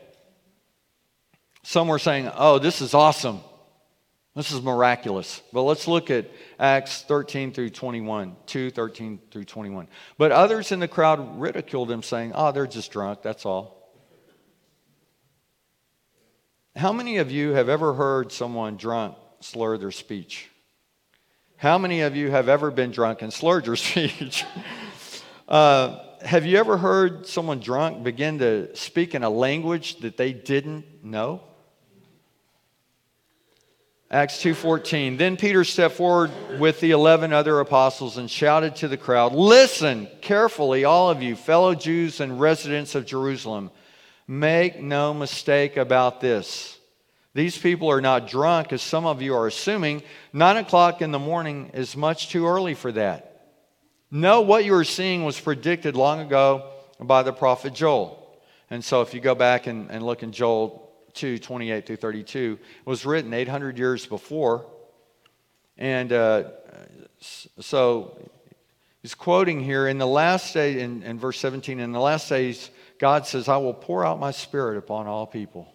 Some 1.62 1.88
were 1.88 1.98
saying, 1.98 2.30
oh, 2.34 2.58
this 2.58 2.80
is 2.80 2.94
awesome. 2.94 3.40
This 4.34 4.50
is 4.50 4.62
miraculous. 4.62 5.42
But 5.52 5.62
let's 5.62 5.86
look 5.86 6.10
at 6.10 6.30
Acts 6.58 7.02
13 7.02 7.52
through 7.52 7.70
21, 7.70 8.36
2 8.46 8.70
13 8.70 9.20
through 9.30 9.44
21. 9.44 9.88
But 10.16 10.32
others 10.32 10.72
in 10.72 10.80
the 10.80 10.88
crowd 10.88 11.40
ridiculed 11.40 11.90
him, 11.90 12.02
saying, 12.02 12.32
Oh, 12.34 12.50
they're 12.50 12.66
just 12.66 12.90
drunk, 12.90 13.22
that's 13.22 13.44
all. 13.44 13.78
How 16.74 16.92
many 16.92 17.18
of 17.18 17.30
you 17.30 17.50
have 17.50 17.68
ever 17.68 17.92
heard 17.92 18.32
someone 18.32 18.78
drunk 18.78 19.16
slur 19.40 19.76
their 19.76 19.90
speech? 19.90 20.48
How 21.56 21.76
many 21.76 22.00
of 22.00 22.16
you 22.16 22.30
have 22.30 22.48
ever 22.48 22.70
been 22.70 22.90
drunk 22.90 23.20
and 23.20 23.30
slurred 23.30 23.66
your 23.66 23.76
speech? 23.76 24.46
uh, 25.46 25.98
have 26.22 26.46
you 26.46 26.56
ever 26.56 26.78
heard 26.78 27.26
someone 27.26 27.60
drunk 27.60 28.02
begin 28.02 28.38
to 28.38 28.74
speak 28.74 29.14
in 29.14 29.22
a 29.22 29.30
language 29.30 29.98
that 30.00 30.16
they 30.16 30.32
didn't 30.32 31.04
know? 31.04 31.42
Acts 34.12 34.42
2:14. 34.42 35.16
Then 35.16 35.38
Peter 35.38 35.64
stepped 35.64 35.94
forward 35.94 36.30
with 36.60 36.80
the 36.80 36.90
11 36.90 37.32
other 37.32 37.60
apostles 37.60 38.18
and 38.18 38.30
shouted 38.30 38.76
to 38.76 38.88
the 38.88 38.98
crowd, 38.98 39.34
"Listen 39.34 40.06
carefully, 40.20 40.84
all 40.84 41.08
of 41.08 41.22
you, 41.22 41.34
fellow 41.34 41.74
Jews 41.74 42.20
and 42.20 42.38
residents 42.38 42.94
of 42.94 43.06
Jerusalem. 43.06 43.70
Make 44.28 44.82
no 44.82 45.14
mistake 45.14 45.78
about 45.78 46.20
this. 46.20 46.76
These 47.32 47.56
people 47.56 47.90
are 47.90 48.02
not 48.02 48.28
drunk, 48.28 48.74
as 48.74 48.82
some 48.82 49.06
of 49.06 49.22
you 49.22 49.34
are 49.34 49.46
assuming. 49.46 50.02
Nine 50.34 50.58
o'clock 50.58 51.00
in 51.00 51.10
the 51.10 51.18
morning 51.18 51.70
is 51.72 51.96
much 51.96 52.28
too 52.28 52.46
early 52.46 52.74
for 52.74 52.92
that. 52.92 53.46
No, 54.10 54.42
what 54.42 54.66
you 54.66 54.74
are 54.74 54.84
seeing 54.84 55.24
was 55.24 55.40
predicted 55.40 55.96
long 55.96 56.20
ago 56.20 56.64
by 57.00 57.22
the 57.22 57.32
prophet 57.32 57.72
Joel. 57.72 58.36
And 58.68 58.84
so, 58.84 59.00
if 59.00 59.14
you 59.14 59.20
go 59.20 59.34
back 59.34 59.66
and, 59.66 59.90
and 59.90 60.04
look 60.04 60.22
in 60.22 60.32
Joel 60.32 60.91
2 61.14 61.38
28 61.38 61.86
through 61.86 61.96
32 61.96 62.58
was 62.84 63.04
written 63.04 63.32
800 63.32 63.78
years 63.78 64.06
before. 64.06 64.66
And 65.78 66.12
uh, 66.12 66.50
so 67.20 68.18
he's 69.02 69.14
quoting 69.14 69.60
here 69.60 69.88
in 69.88 69.98
the 69.98 70.06
last 70.06 70.54
day, 70.54 70.80
in, 70.80 71.02
in 71.02 71.18
verse 71.18 71.38
17, 71.38 71.80
in 71.80 71.92
the 71.92 72.00
last 72.00 72.28
days, 72.28 72.70
God 72.98 73.26
says, 73.26 73.48
I 73.48 73.56
will 73.56 73.74
pour 73.74 74.04
out 74.04 74.20
my 74.20 74.30
spirit 74.30 74.78
upon 74.78 75.06
all 75.06 75.26
people. 75.26 75.72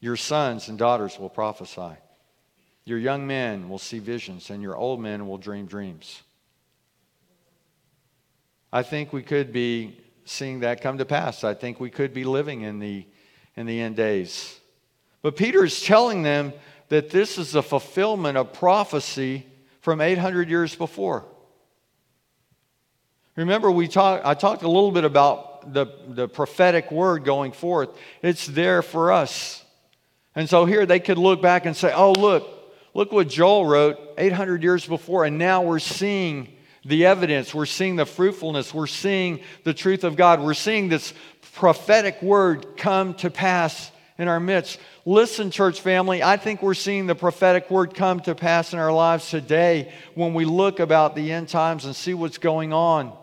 Your 0.00 0.16
sons 0.16 0.68
and 0.68 0.78
daughters 0.78 1.18
will 1.18 1.28
prophesy. 1.28 1.96
Your 2.84 2.98
young 2.98 3.26
men 3.26 3.68
will 3.68 3.78
see 3.78 3.98
visions, 3.98 4.48
and 4.48 4.62
your 4.62 4.76
old 4.76 5.00
men 5.00 5.26
will 5.26 5.36
dream 5.36 5.66
dreams. 5.66 6.22
I 8.72 8.82
think 8.82 9.12
we 9.12 9.22
could 9.22 9.52
be 9.52 10.00
seeing 10.24 10.60
that 10.60 10.80
come 10.80 10.98
to 10.98 11.04
pass. 11.04 11.44
I 11.44 11.54
think 11.54 11.80
we 11.80 11.90
could 11.90 12.14
be 12.14 12.24
living 12.24 12.62
in 12.62 12.78
the 12.78 13.04
in 13.56 13.66
the 13.66 13.80
end 13.80 13.96
days. 13.96 14.58
But 15.22 15.36
Peter 15.36 15.64
is 15.64 15.82
telling 15.82 16.22
them 16.22 16.52
that 16.88 17.10
this 17.10 17.38
is 17.38 17.54
a 17.54 17.62
fulfillment 17.62 18.36
of 18.36 18.52
prophecy 18.52 19.46
from 19.80 20.00
800 20.00 20.48
years 20.48 20.74
before. 20.74 21.24
Remember, 23.36 23.70
we 23.70 23.88
talk, 23.88 24.22
I 24.24 24.34
talked 24.34 24.62
a 24.62 24.68
little 24.68 24.90
bit 24.90 25.04
about 25.04 25.72
the, 25.72 25.86
the 26.08 26.28
prophetic 26.28 26.90
word 26.90 27.24
going 27.24 27.52
forth. 27.52 27.90
It's 28.22 28.46
there 28.46 28.82
for 28.82 29.12
us. 29.12 29.64
And 30.34 30.48
so 30.48 30.64
here 30.64 30.86
they 30.86 31.00
could 31.00 31.18
look 31.18 31.42
back 31.42 31.66
and 31.66 31.76
say, 31.76 31.92
oh, 31.94 32.12
look, 32.12 32.48
look 32.94 33.12
what 33.12 33.28
Joel 33.28 33.66
wrote 33.66 33.98
800 34.18 34.62
years 34.62 34.86
before, 34.86 35.24
and 35.24 35.38
now 35.38 35.62
we're 35.62 35.78
seeing 35.78 36.48
the 36.84 37.06
evidence. 37.06 37.54
We're 37.54 37.66
seeing 37.66 37.96
the 37.96 38.06
fruitfulness. 38.06 38.72
We're 38.72 38.86
seeing 38.86 39.40
the 39.64 39.74
truth 39.74 40.04
of 40.04 40.16
God. 40.16 40.40
We're 40.40 40.54
seeing 40.54 40.88
this 40.88 41.12
prophetic 41.52 42.22
word 42.22 42.76
come 42.76 43.14
to 43.14 43.30
pass 43.30 43.90
in 44.18 44.28
our 44.28 44.40
midst. 44.40 44.78
Listen, 45.06 45.50
church 45.50 45.80
family, 45.80 46.22
I 46.22 46.36
think 46.36 46.62
we're 46.62 46.74
seeing 46.74 47.06
the 47.06 47.14
prophetic 47.14 47.70
word 47.70 47.94
come 47.94 48.20
to 48.20 48.34
pass 48.34 48.72
in 48.72 48.78
our 48.78 48.92
lives 48.92 49.30
today 49.30 49.92
when 50.14 50.34
we 50.34 50.44
look 50.44 50.78
about 50.78 51.14
the 51.14 51.32
end 51.32 51.48
times 51.48 51.86
and 51.86 51.96
see 51.96 52.14
what's 52.14 52.38
going 52.38 52.72
on. 52.72 53.16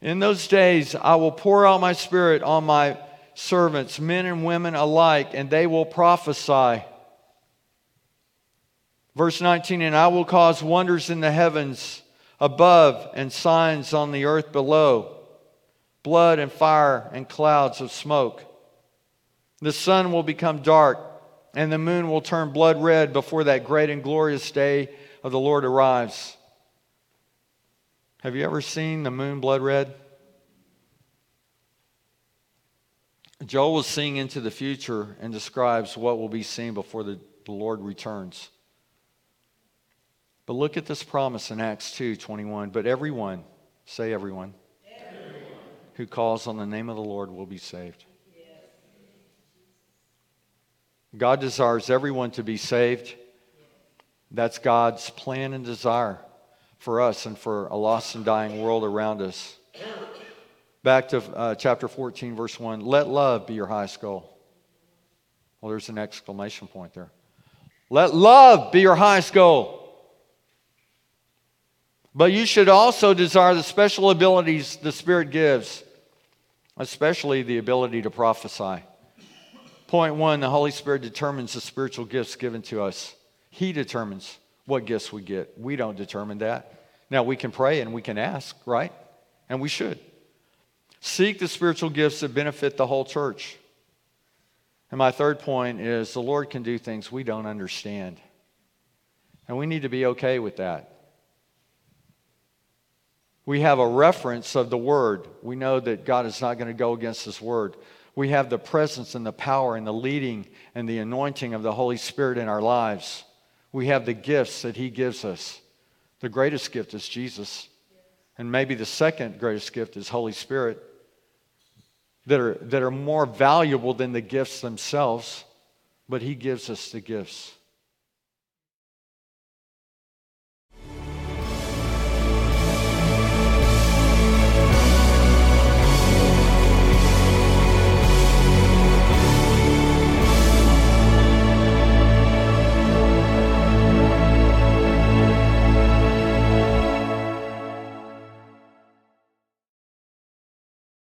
In 0.00 0.20
those 0.20 0.46
days, 0.46 0.94
I 0.94 1.16
will 1.16 1.32
pour 1.32 1.66
out 1.66 1.80
my 1.80 1.92
spirit 1.92 2.44
on 2.44 2.64
my 2.64 2.96
servants, 3.34 3.98
men 3.98 4.26
and 4.26 4.44
women 4.44 4.76
alike, 4.76 5.30
and 5.34 5.50
they 5.50 5.66
will 5.66 5.84
prophesy. 5.84 6.84
Verse 9.16 9.40
19, 9.40 9.82
and 9.82 9.96
I 9.96 10.06
will 10.08 10.24
cause 10.24 10.62
wonders 10.62 11.10
in 11.10 11.20
the 11.20 11.32
heavens 11.32 12.02
above 12.40 13.10
and 13.14 13.32
signs 13.32 13.92
on 13.92 14.12
the 14.12 14.24
earth 14.24 14.52
below 14.52 15.14
blood 16.02 16.38
and 16.38 16.50
fire 16.50 17.10
and 17.12 17.28
clouds 17.28 17.80
of 17.80 17.92
smoke. 17.92 18.42
The 19.60 19.72
sun 19.72 20.12
will 20.12 20.22
become 20.22 20.62
dark 20.62 20.98
and 21.54 21.72
the 21.72 21.78
moon 21.78 22.08
will 22.08 22.20
turn 22.20 22.52
blood 22.52 22.80
red 22.80 23.12
before 23.12 23.44
that 23.44 23.64
great 23.64 23.90
and 23.90 24.02
glorious 24.02 24.50
day 24.50 24.90
of 25.22 25.32
the 25.32 25.38
Lord 25.38 25.64
arrives. 25.64 26.36
Have 28.22 28.36
you 28.36 28.44
ever 28.44 28.60
seen 28.60 29.02
the 29.02 29.10
moon 29.10 29.40
blood 29.40 29.60
red? 29.60 29.94
Joel 33.44 33.74
was 33.74 33.86
seeing 33.86 34.16
into 34.16 34.40
the 34.40 34.50
future 34.50 35.16
and 35.20 35.32
describes 35.32 35.96
what 35.96 36.18
will 36.18 36.28
be 36.28 36.42
seen 36.42 36.74
before 36.74 37.04
the, 37.04 37.20
the 37.44 37.52
Lord 37.52 37.80
returns. 37.80 38.50
But 40.48 40.54
look 40.54 40.78
at 40.78 40.86
this 40.86 41.02
promise 41.02 41.50
in 41.50 41.60
Acts 41.60 41.92
2 41.92 42.16
21. 42.16 42.70
But 42.70 42.86
everyone, 42.86 43.44
say 43.84 44.14
everyone, 44.14 44.54
everyone. 44.98 45.42
who 45.92 46.06
calls 46.06 46.46
on 46.46 46.56
the 46.56 46.64
name 46.64 46.88
of 46.88 46.96
the 46.96 47.02
Lord 47.02 47.30
will 47.30 47.44
be 47.44 47.58
saved. 47.58 48.06
God 51.14 51.40
desires 51.40 51.90
everyone 51.90 52.30
to 52.30 52.42
be 52.42 52.56
saved. 52.56 53.14
That's 54.30 54.58
God's 54.58 55.10
plan 55.10 55.52
and 55.52 55.66
desire 55.66 56.18
for 56.78 57.02
us 57.02 57.26
and 57.26 57.36
for 57.36 57.66
a 57.66 57.76
lost 57.76 58.14
and 58.14 58.24
dying 58.24 58.62
world 58.62 58.84
around 58.84 59.20
us. 59.20 59.54
Back 60.82 61.08
to 61.08 61.18
uh, 61.18 61.54
chapter 61.56 61.88
14, 61.88 62.34
verse 62.34 62.58
1. 62.58 62.80
Let 62.80 63.06
love 63.06 63.46
be 63.46 63.52
your 63.52 63.66
highest 63.66 64.00
goal. 64.00 64.38
Well, 65.60 65.68
there's 65.68 65.90
an 65.90 65.98
exclamation 65.98 66.68
point 66.68 66.94
there. 66.94 67.10
Let 67.90 68.14
love 68.14 68.72
be 68.72 68.80
your 68.80 68.96
highest 68.96 69.34
goal. 69.34 69.84
But 72.18 72.32
you 72.32 72.46
should 72.46 72.68
also 72.68 73.14
desire 73.14 73.54
the 73.54 73.62
special 73.62 74.10
abilities 74.10 74.74
the 74.74 74.90
Spirit 74.90 75.30
gives, 75.30 75.84
especially 76.76 77.44
the 77.44 77.58
ability 77.58 78.02
to 78.02 78.10
prophesy. 78.10 78.82
Point 79.86 80.16
one 80.16 80.40
the 80.40 80.50
Holy 80.50 80.72
Spirit 80.72 81.02
determines 81.02 81.52
the 81.52 81.60
spiritual 81.60 82.06
gifts 82.06 82.34
given 82.34 82.62
to 82.62 82.82
us. 82.82 83.14
He 83.50 83.72
determines 83.72 84.36
what 84.66 84.84
gifts 84.84 85.12
we 85.12 85.22
get. 85.22 85.60
We 85.60 85.76
don't 85.76 85.96
determine 85.96 86.38
that. 86.38 86.82
Now, 87.08 87.22
we 87.22 87.36
can 87.36 87.52
pray 87.52 87.82
and 87.82 87.92
we 87.92 88.02
can 88.02 88.18
ask, 88.18 88.56
right? 88.66 88.92
And 89.48 89.60
we 89.60 89.68
should. 89.68 90.00
Seek 91.00 91.38
the 91.38 91.46
spiritual 91.46 91.88
gifts 91.88 92.18
that 92.18 92.34
benefit 92.34 92.76
the 92.76 92.88
whole 92.88 93.04
church. 93.04 93.56
And 94.90 94.98
my 94.98 95.12
third 95.12 95.38
point 95.38 95.80
is 95.80 96.14
the 96.14 96.20
Lord 96.20 96.50
can 96.50 96.64
do 96.64 96.78
things 96.78 97.12
we 97.12 97.22
don't 97.22 97.46
understand. 97.46 98.16
And 99.46 99.56
we 99.56 99.66
need 99.66 99.82
to 99.82 99.88
be 99.88 100.06
okay 100.06 100.40
with 100.40 100.56
that 100.56 100.97
we 103.48 103.62
have 103.62 103.78
a 103.78 103.88
reference 103.88 104.56
of 104.56 104.68
the 104.68 104.76
Word. 104.76 105.26
We 105.40 105.56
know 105.56 105.80
that 105.80 106.04
God 106.04 106.26
is 106.26 106.42
not 106.42 106.58
going 106.58 106.68
to 106.68 106.74
go 106.74 106.92
against 106.92 107.24
His 107.24 107.40
Word. 107.40 107.76
We 108.14 108.28
have 108.28 108.50
the 108.50 108.58
presence 108.58 109.14
and 109.14 109.24
the 109.24 109.32
power 109.32 109.74
and 109.74 109.86
the 109.86 109.92
leading 109.92 110.46
and 110.74 110.86
the 110.86 110.98
anointing 110.98 111.54
of 111.54 111.62
the 111.62 111.72
Holy 111.72 111.96
Spirit 111.96 112.36
in 112.36 112.46
our 112.46 112.60
lives. 112.60 113.24
We 113.72 113.86
have 113.86 114.04
the 114.04 114.12
gifts 114.12 114.60
that 114.60 114.76
He 114.76 114.90
gives 114.90 115.24
us. 115.24 115.62
The 116.20 116.28
greatest 116.28 116.72
gift 116.72 116.92
is 116.92 117.08
Jesus. 117.08 117.70
and 118.36 118.52
maybe 118.52 118.74
the 118.74 118.84
second 118.84 119.40
greatest 119.40 119.72
gift 119.72 119.96
is 119.96 120.10
Holy 120.10 120.32
Spirit, 120.32 120.84
that 122.26 122.40
are, 122.40 122.54
that 122.60 122.82
are 122.82 122.90
more 122.90 123.24
valuable 123.24 123.94
than 123.94 124.12
the 124.12 124.20
gifts 124.20 124.60
themselves, 124.60 125.46
but 126.06 126.20
He 126.20 126.34
gives 126.34 126.68
us 126.68 126.90
the 126.90 127.00
gifts. 127.00 127.54